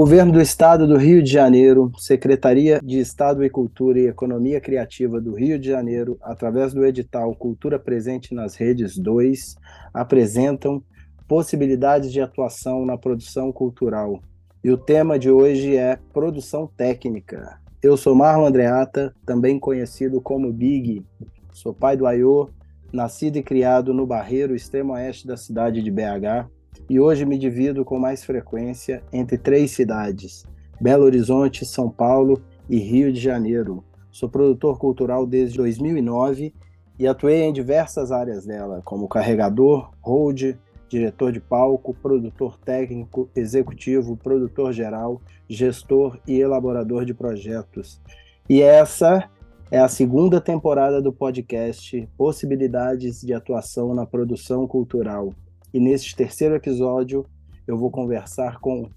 Governo 0.00 0.32
do 0.32 0.40
Estado 0.40 0.86
do 0.86 0.96
Rio 0.96 1.22
de 1.22 1.30
Janeiro, 1.30 1.92
Secretaria 1.98 2.80
de 2.82 2.98
Estado 2.98 3.44
e 3.44 3.50
Cultura 3.50 4.00
e 4.00 4.06
Economia 4.06 4.58
Criativa 4.58 5.20
do 5.20 5.34
Rio 5.34 5.58
de 5.58 5.68
Janeiro, 5.68 6.16
através 6.22 6.72
do 6.72 6.86
edital 6.86 7.34
Cultura 7.34 7.78
Presente 7.78 8.34
nas 8.34 8.54
Redes 8.54 8.96
2, 8.96 9.56
apresentam 9.92 10.82
possibilidades 11.28 12.10
de 12.10 12.18
atuação 12.18 12.86
na 12.86 12.96
produção 12.96 13.52
cultural. 13.52 14.22
E 14.64 14.70
o 14.70 14.78
tema 14.78 15.18
de 15.18 15.30
hoje 15.30 15.76
é 15.76 15.98
produção 16.14 16.66
técnica. 16.66 17.60
Eu 17.82 17.94
sou 17.94 18.14
Marlon 18.14 18.46
Andreata, 18.46 19.14
também 19.26 19.58
conhecido 19.58 20.18
como 20.18 20.50
Big. 20.50 21.04
Sou 21.52 21.74
pai 21.74 21.94
do 21.94 22.06
Aiô, 22.06 22.48
nascido 22.90 23.36
e 23.36 23.42
criado 23.42 23.92
no 23.92 24.06
Barreiro, 24.06 24.56
extremo 24.56 24.94
oeste 24.94 25.26
da 25.26 25.36
cidade 25.36 25.82
de 25.82 25.90
BH, 25.90 26.48
e 26.88 27.00
hoje 27.00 27.26
me 27.26 27.38
divido 27.38 27.84
com 27.84 27.98
mais 27.98 28.24
frequência 28.24 29.02
entre 29.12 29.36
três 29.36 29.72
cidades: 29.72 30.46
Belo 30.80 31.04
Horizonte, 31.04 31.64
São 31.64 31.90
Paulo 31.90 32.42
e 32.68 32.78
Rio 32.78 33.12
de 33.12 33.20
Janeiro. 33.20 33.84
Sou 34.10 34.28
produtor 34.28 34.78
cultural 34.78 35.26
desde 35.26 35.58
2009 35.58 36.54
e 36.98 37.06
atuei 37.06 37.42
em 37.42 37.52
diversas 37.52 38.12
áreas 38.12 38.44
dela, 38.44 38.82
como 38.84 39.08
carregador, 39.08 39.90
hold, 40.00 40.56
diretor 40.88 41.32
de 41.32 41.40
palco, 41.40 41.94
produtor 41.94 42.58
técnico, 42.58 43.30
executivo, 43.34 44.16
produtor 44.16 44.72
geral, 44.72 45.20
gestor 45.48 46.18
e 46.26 46.40
elaborador 46.40 47.04
de 47.04 47.14
projetos. 47.14 48.00
E 48.48 48.60
essa 48.60 49.30
é 49.70 49.78
a 49.78 49.86
segunda 49.86 50.40
temporada 50.40 51.00
do 51.00 51.12
podcast 51.12 52.08
Possibilidades 52.18 53.20
de 53.20 53.32
Atuação 53.32 53.94
na 53.94 54.04
Produção 54.04 54.66
Cultural. 54.66 55.32
E 55.72 55.78
neste 55.78 56.16
terceiro 56.16 56.56
episódio 56.56 57.24
eu 57.64 57.78
vou 57.78 57.92
conversar 57.92 58.58
com 58.58 58.90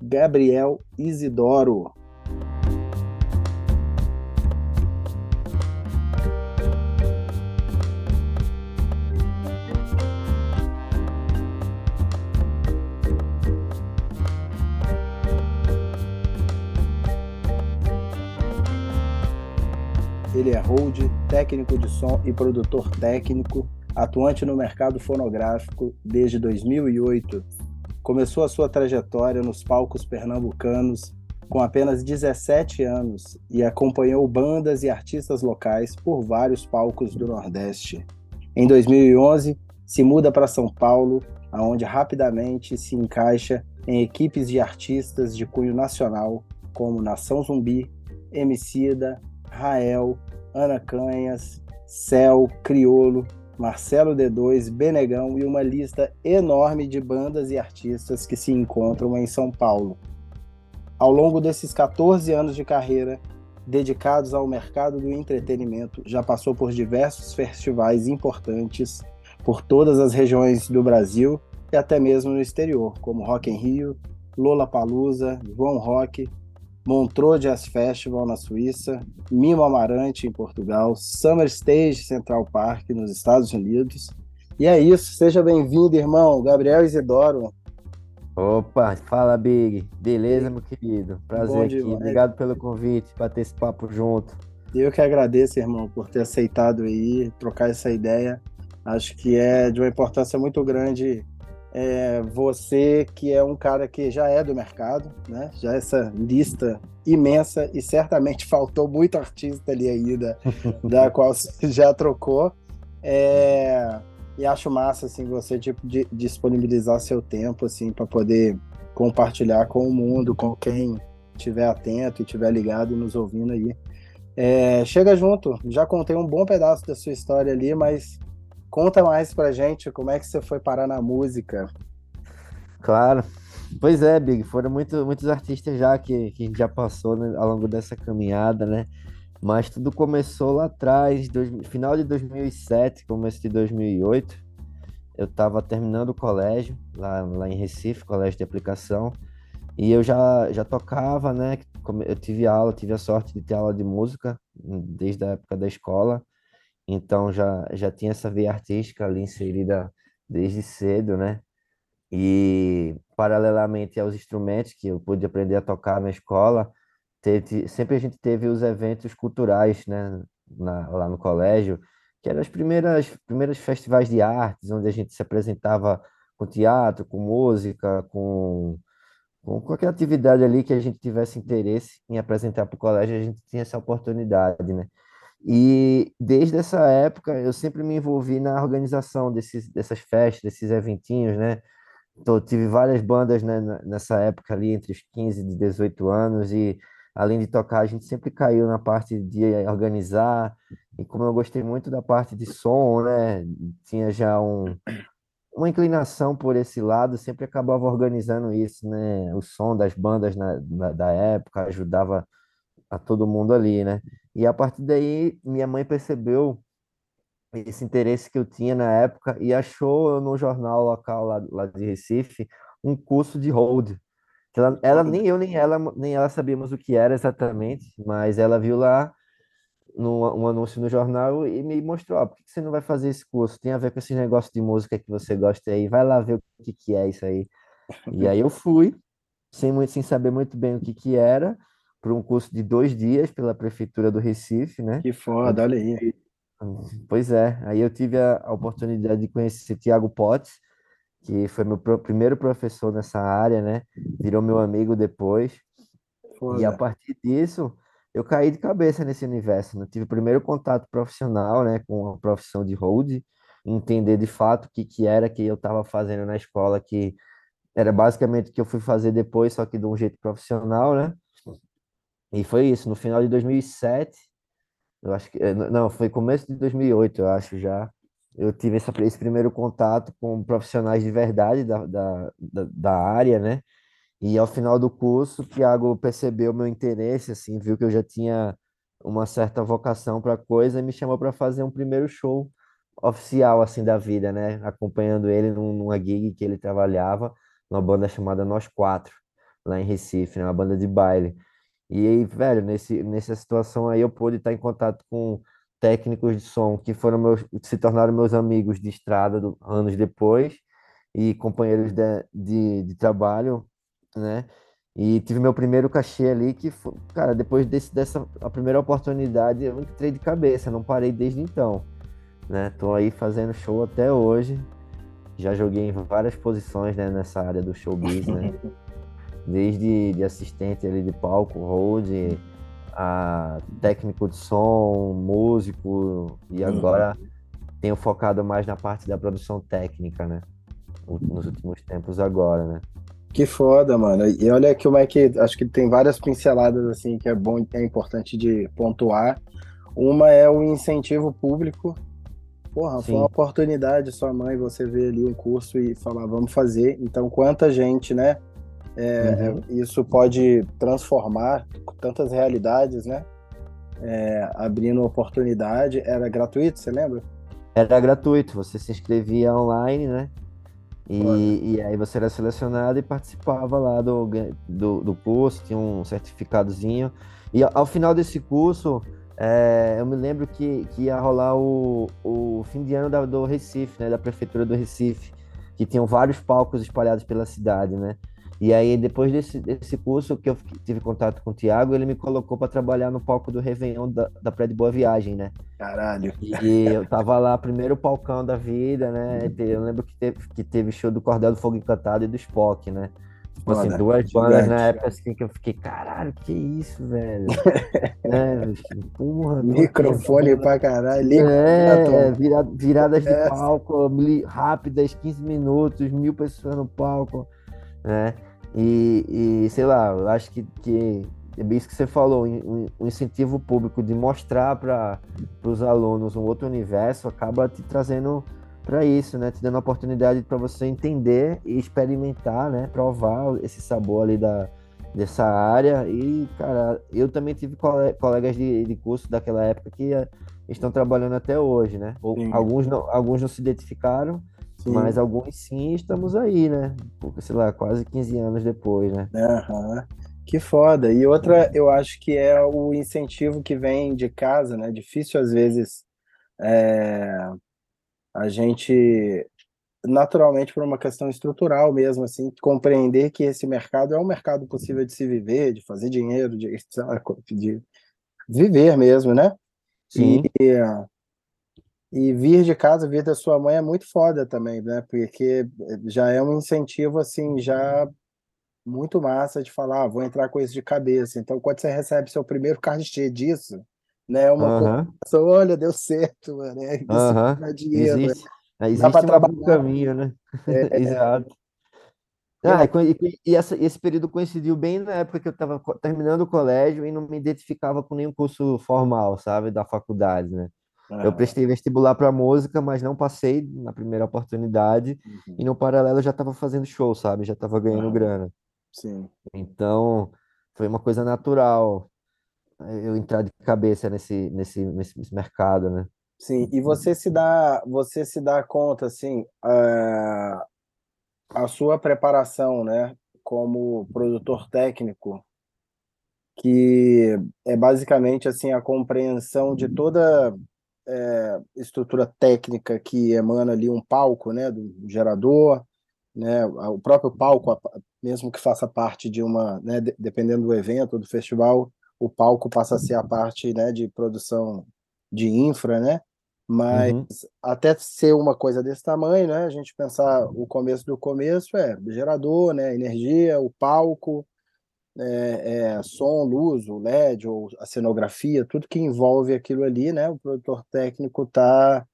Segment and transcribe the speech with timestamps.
[0.00, 1.92] Gabriel Isidoro.
[20.32, 27.44] Ele é hold, técnico de som e produtor técnico atuante no mercado fonográfico desde 2008.
[28.02, 31.14] Começou a sua trajetória nos palcos pernambucanos
[31.48, 38.06] com apenas 17 anos e acompanhou bandas e artistas locais por vários palcos do Nordeste.
[38.54, 45.36] Em 2011, se muda para São Paulo, aonde rapidamente se encaixa em equipes de artistas
[45.36, 47.90] de cunho nacional como Nação Zumbi,
[48.32, 50.16] Emicida, Rael,
[50.54, 53.26] Ana Canhas, Céu, Criolo,
[53.60, 59.26] Marcelo D2, Benegão e uma lista enorme de bandas e artistas que se encontram em
[59.26, 59.98] São Paulo.
[60.98, 63.20] Ao longo desses 14 anos de carreira,
[63.66, 69.02] dedicados ao mercado do entretenimento, já passou por diversos festivais importantes
[69.44, 71.38] por todas as regiões do Brasil
[71.70, 73.94] e até mesmo no exterior, como Rock in Rio,
[74.38, 76.26] Lollapalooza, João Rock,
[76.86, 83.52] Montreux Jazz Festival na Suíça, Mimo Amarante em Portugal, Summer Stage Central Park nos Estados
[83.52, 84.10] Unidos.
[84.58, 87.52] E é isso, seja bem-vindo, irmão, Gabriel Isidoro.
[88.36, 91.20] Opa, fala Big, beleza, meu querido?
[91.28, 94.34] Prazer aqui, obrigado pelo convite, bater esse papo junto.
[94.74, 98.40] Eu que agradeço, irmão, por ter aceitado aí, trocar essa ideia.
[98.84, 101.24] Acho que é de uma importância muito grande
[101.72, 105.50] é, você que é um cara que já é do mercado, né?
[105.60, 110.38] Já essa lista imensa e certamente faltou muito artista ali ainda,
[110.82, 112.52] da qual você já trocou.
[113.02, 114.00] É,
[114.36, 118.58] e acho massa assim você tipo de, disponibilizar seu tempo assim para poder
[118.94, 120.98] compartilhar com o mundo, com quem
[121.36, 123.74] estiver atento e estiver ligado e nos ouvindo aí.
[124.36, 128.18] É, chega junto, já contei um bom pedaço da sua história ali, mas
[128.70, 131.68] Conta mais pra gente como é que você foi parar na música.
[132.80, 133.24] Claro.
[133.80, 137.36] Pois é, Big, foram muito, muitos artistas já que, que a gente já passou né,
[137.36, 138.84] ao longo dessa caminhada, né?
[139.42, 144.36] Mas tudo começou lá atrás, dois, final de 2007, começo de 2008.
[145.16, 149.12] Eu estava terminando o colégio, lá, lá em Recife, colégio de aplicação,
[149.78, 151.58] e eu já, já tocava, né?
[152.06, 155.66] Eu tive aula, tive a sorte de ter aula de música desde a época da
[155.66, 156.22] escola.
[156.92, 159.92] Então já, já tinha essa veia artística ali inserida
[160.28, 161.40] desde cedo, né?
[162.10, 166.72] E paralelamente aos instrumentos que eu pude aprender a tocar na escola,
[167.22, 170.22] teve, sempre a gente teve os eventos culturais, né?
[170.50, 171.78] Na, lá no colégio,
[172.22, 176.02] que eram as primeiras, primeiros festivais de artes, onde a gente se apresentava
[176.36, 178.78] com teatro, com música, com,
[179.42, 183.22] com qualquer atividade ali que a gente tivesse interesse em apresentar para o colégio, a
[183.22, 184.88] gente tinha essa oportunidade, né?
[185.44, 191.36] E desde essa época eu sempre me envolvi na organização desses, dessas festas, desses eventinhos,
[191.36, 191.62] né?
[192.16, 196.78] Então, tive várias bandas né, nessa época ali, entre os 15 e 18 anos, e
[197.14, 200.54] além de tocar, a gente sempre caiu na parte de organizar,
[200.98, 203.44] e como eu gostei muito da parte de som, né?
[203.86, 204.76] Tinha já um,
[205.54, 209.34] uma inclinação por esse lado, sempre acabava organizando isso, né?
[209.34, 212.26] O som das bandas na, na da época ajudava
[212.90, 214.02] a todo mundo ali, né?
[214.34, 216.62] E a partir daí, minha mãe percebeu
[217.52, 221.84] esse interesse que eu tinha na época e achou no jornal local lá, lá de
[221.84, 222.48] Recife
[222.82, 223.96] um curso de hold.
[224.56, 228.58] Ela, ela, nem eu nem ela nem ela sabíamos o que era exatamente, mas ela
[228.58, 229.12] viu lá
[229.94, 233.08] no, um anúncio no jornal e me mostrou, ah, por que você não vai fazer
[233.08, 233.58] esse curso?
[233.60, 236.34] Tem a ver com esse negócio de música que você gosta aí, vai lá ver
[236.34, 237.48] o que, que é isso aí.
[238.12, 238.94] E aí eu fui,
[239.52, 241.56] sem, muito, sem saber muito bem o que que era,
[242.00, 245.00] por um curso de dois dias pela Prefeitura do Recife, né?
[245.02, 246.14] Que foda, olha aí.
[247.08, 250.60] Pois é, aí eu tive a, oportunidade de conhecer Tiago Potts,
[251.22, 253.82] que foi meu primeiro professor nessa área, né?
[254.18, 255.52] Virou meu amigo depois.
[256.58, 256.76] E a Foda.
[256.76, 257.76] partir disso,
[258.14, 259.86] eu caí de cabeça nesse universo, né?
[259.90, 263.22] Tive o primeiro contato profissional, né, com a profissão de hold,
[263.64, 267.14] entender de fato o que que era que eu estava fazendo na escola, que
[267.74, 271.14] era basicamente o que eu fui fazer depois, só que de um jeito profissional, né?
[272.32, 274.18] E foi isso, no final de 2007,
[275.02, 277.90] eu acho que, eh, não, foi começo de 2008, eu acho já.
[278.36, 283.38] Eu tive essa, esse primeiro contato com profissionais de verdade da, da, da, da área,
[283.40, 283.62] né?
[284.20, 288.02] E ao final do curso, o Thiago percebeu meu interesse, assim, viu que eu já
[288.02, 288.56] tinha
[289.04, 292.50] uma certa vocação para coisa e me chamou para fazer um primeiro show
[293.02, 294.60] oficial, assim, da vida, né?
[294.64, 297.32] Acompanhando ele num- numa gig que ele trabalhava,
[297.70, 299.14] numa banda chamada Nós Quatro,
[299.64, 300.44] lá em Recife, né?
[300.44, 301.36] Uma banda de baile.
[301.90, 305.40] E aí, velho, nesse, nessa situação aí eu pude estar em contato com
[305.80, 310.54] técnicos de som que foram meus, se tornaram meus amigos de estrada do- anos depois
[311.14, 313.66] e companheiros de, de, de trabalho,
[314.16, 314.44] né?
[314.94, 319.64] E tive meu primeiro cachê ali que, foi, cara, depois desse, dessa a primeira oportunidade
[319.64, 321.82] eu entrei de cabeça, não parei desde então,
[322.48, 322.70] né?
[322.78, 324.60] Tô aí fazendo show até hoje.
[325.38, 328.52] Já joguei em várias posições, né, nessa área do showbiz, né?
[329.46, 332.08] desde de assistente ali de palco, hold,
[332.92, 336.68] a técnico de som, músico, e Uhum.
[336.68, 337.16] agora
[337.80, 340.40] tenho focado mais na parte da produção técnica, né?
[341.06, 342.80] O- Nos últimos tempos agora, né?
[343.32, 344.26] Que foda, mano.
[344.26, 347.84] E olha como é que acho que tem várias pinceladas assim que é bom, é
[347.84, 349.40] importante de pontuar.
[349.94, 351.94] Uma é o incentivo público.
[352.74, 353.26] Porra, foi uma Sim.
[353.26, 356.98] oportunidade sua mãe você ver ali um curso e falar, vamos fazer.
[357.00, 358.36] Então, quanta gente, né?
[358.96, 359.62] É, Uhum.
[359.68, 361.66] isso pode transformar
[362.00, 363.24] tantas realidades, né?
[364.00, 366.00] É, abrindo oportunidade.
[366.00, 367.22] Era gratuito, você lembra?
[367.74, 370.30] Era gratuito, você se inscrevia online, né?
[371.08, 374.28] E, e aí você era selecionado e participava lá do,
[374.68, 377.12] do, do curso, tinha um certificadozinho.
[377.52, 379.02] E ao, ao final desse curso,
[379.36, 383.44] é, eu me lembro que, que ia rolar o, o fim de ano da- do
[383.44, 384.10] Recife, né?
[384.10, 385.32] Da Prefeitura do Recife,
[385.76, 388.16] que tinham vários palcos espalhados pela cidade, né?
[388.60, 392.14] E aí, depois desse, desse curso que eu tive contato com o Thiago, ele me
[392.14, 395.50] colocou para trabalhar no palco do Réveillon da, da Praia de Boa Viagem, né?
[395.78, 396.30] Caralho.
[396.42, 399.38] E eu tava lá, primeiro palcão da vida, né?
[399.58, 402.90] Eu lembro que teve, que teve show do Cordel do Fogo Encantado e do Spock,
[402.90, 403.08] né?
[403.54, 407.46] Tipo assim, duas bandas na época assim que eu fiquei, caralho, que isso, velho?
[408.24, 408.84] né, bicho?
[409.16, 411.48] Porra, Microfone pra caralho.
[411.48, 413.48] É, vira- viradas de É.
[413.48, 414.10] palco,
[414.46, 417.46] rápidas, 15 minutos, mil pessoas no palco,
[418.04, 418.34] né?
[418.74, 421.26] E, e sei lá, eu acho que, que
[421.56, 425.18] é bem isso que você falou, o o incentivo público de mostrar para
[425.64, 428.44] os alunos um outro universo acaba te trazendo
[428.82, 429.50] para isso, né?
[429.50, 432.88] Te dando a oportunidade para você entender e experimentar, né?
[432.92, 434.68] Provar esse sabor ali da,
[435.14, 436.08] dessa área.
[436.08, 440.28] E, cara, eu também tive cole- colegas de, de curso daquela época que eh,
[440.68, 442.14] estão trabalhando até hoje, né?
[442.34, 442.52] Sim.
[442.52, 444.42] alguns não, alguns não se identificaram,
[444.82, 444.92] Sim.
[444.92, 446.96] mas alguns sim, estamos aí, né?
[447.18, 449.28] Porque, sei lá, quase 15 anos depois, né?
[449.34, 450.06] Aham.
[450.46, 451.12] Que foda.
[451.12, 454.90] E outra, eu acho que é o incentivo que vem de casa, né?
[454.90, 456.04] Difícil às vezes
[456.60, 457.50] é,
[458.34, 459.46] a gente,
[460.04, 465.04] naturalmente, por uma questão estrutural mesmo, assim, compreender que esse mercado é um mercado possível
[465.04, 466.74] de se viver, de fazer dinheiro, de,
[467.50, 467.80] de
[468.48, 469.54] viver mesmo, né?
[470.08, 470.72] Sim, E
[472.12, 475.02] vir de casa, vir da sua mãe é muito foda também, né?
[475.02, 475.68] Porque
[476.06, 478.08] já é um incentivo, assim, já
[478.86, 481.38] muito massa de falar, ah, vou entrar com isso de cabeça.
[481.40, 483.84] Então, quando você recebe seu primeiro cachê disso,
[484.28, 484.44] né?
[484.44, 484.92] É uma coisa,
[485.34, 486.82] olha, deu certo, mano.
[486.82, 487.58] É, isso aham.
[487.58, 488.34] dá dinheiro, né?
[488.34, 488.44] Existe,
[488.78, 490.34] Dá existe para um caminho, né?
[490.68, 491.56] É, Exato.
[492.62, 495.80] eu Ah, e, e- e essa, esse período coincidiu bem na época que eu estava
[496.02, 500.70] terminando o colégio e não me identificava com nenhum curso formal, sabe, da faculdade, né?
[501.22, 505.18] Eu Ah, prestei vestibular para música, mas não passei na primeira oportunidade
[505.58, 507.44] e uhum, no paralelo eu já estava fazendo show, sabe?
[507.44, 508.50] Já estava ganhando aham, grana.
[508.92, 509.30] sim.
[509.54, 510.32] Então,
[510.74, 512.10] foi uma coisa natural
[512.80, 516.08] eh, eu entrar de cabeça nesse, nesse, nesse nesse mercado, né?
[516.38, 520.66] Sim, e você se dá, você se dá conta, assim, a,
[521.50, 525.44] a sua preparação, né, como produtor técnico,
[526.56, 527.36] que
[527.66, 530.54] é basicamente, assim, a compreensão de toda
[531.06, 535.84] é, estrutura técnica que emana ali um palco, né, do gerador,
[536.34, 537.80] né, o próprio palco,
[538.22, 542.96] mesmo que faça parte de uma, né, dependendo do evento, do festival, o palco passa
[542.96, 544.86] a ser a parte né, de produção
[545.32, 546.20] de infra, né?
[546.68, 547.26] Mas uhum.
[547.60, 549.64] até ser uma coisa desse tamanho, né?
[549.64, 552.94] A gente pensar o começo do começo é gerador, né?
[552.94, 554.46] Energia, o palco,
[555.18, 560.28] é, é, som, luz, o LED ou a cenografia, tudo que envolve aquilo ali, né?
[560.28, 562.06] O produtor técnico está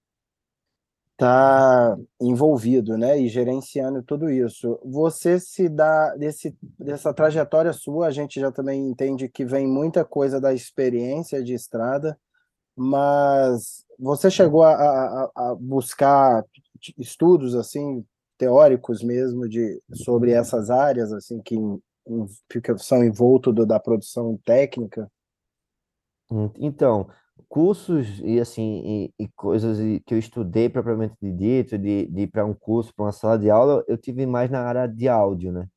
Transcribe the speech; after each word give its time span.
tá 1.17 1.97
envolvido, 2.21 2.99
né, 2.99 3.19
e 3.19 3.29
gerenciando 3.29 4.03
tudo 4.03 4.31
isso. 4.31 4.79
Você 4.85 5.41
se 5.41 5.69
dá 5.69 6.15
desse 6.15 6.55
dessa 6.79 7.13
trajetória 7.13 7.73
sua, 7.73 8.09
a 8.09 8.11
gente 8.11 8.39
já 8.39 8.53
também 8.53 8.87
entende 8.87 9.29
que 9.29 9.45
vem 9.45 9.67
muita 9.67 10.05
coisa 10.05 10.41
da 10.41 10.53
experiência 10.53 11.43
de 11.43 11.55
estrada, 11.55 12.19
mas 12.77 13.85
você 13.99 14.31
chegou 14.31 14.63
a, 14.63 14.75
a, 14.75 15.31
a 15.35 15.55
buscar 15.55 16.45
estudos 16.99 17.55
assim 17.55 18.05
teóricos 18.37 19.03
mesmo 19.03 19.49
de 19.49 19.81
sobre 19.95 20.33
essas 20.33 20.69
áreas 20.69 21.11
assim 21.13 21.41
que 21.41 21.57
são 22.79 23.05
envolto 23.05 23.53
do, 23.53 23.67
da 23.67 23.81
produção 23.81 24.39
técnica? 24.45 25.11
Então, 26.59 27.09
cursos 27.49 28.21
e 28.25 28.41
assim 28.41 29.13
e, 29.19 29.25
e 29.25 29.29
coisas 29.29 29.79
que 30.05 30.15
eu 30.15 30.19
estudei 30.19 30.69
propriamente 30.69 31.15
dito, 31.21 31.79
de, 31.79 32.07
de 32.07 32.23
ir 32.23 32.27
para 32.27 32.45
um 32.45 32.55
curso, 32.55 32.95
para 32.95 33.05
uma 33.05 33.13
sala 33.13 33.39
de 33.39 33.51
aula, 33.51 33.85
eu 33.87 33.97
tive 33.97 34.27
mais 34.27 34.51
na 34.51 34.61
área 34.61 34.87
de 34.87 35.09
áudio, 35.09 35.53
né? 35.53 35.69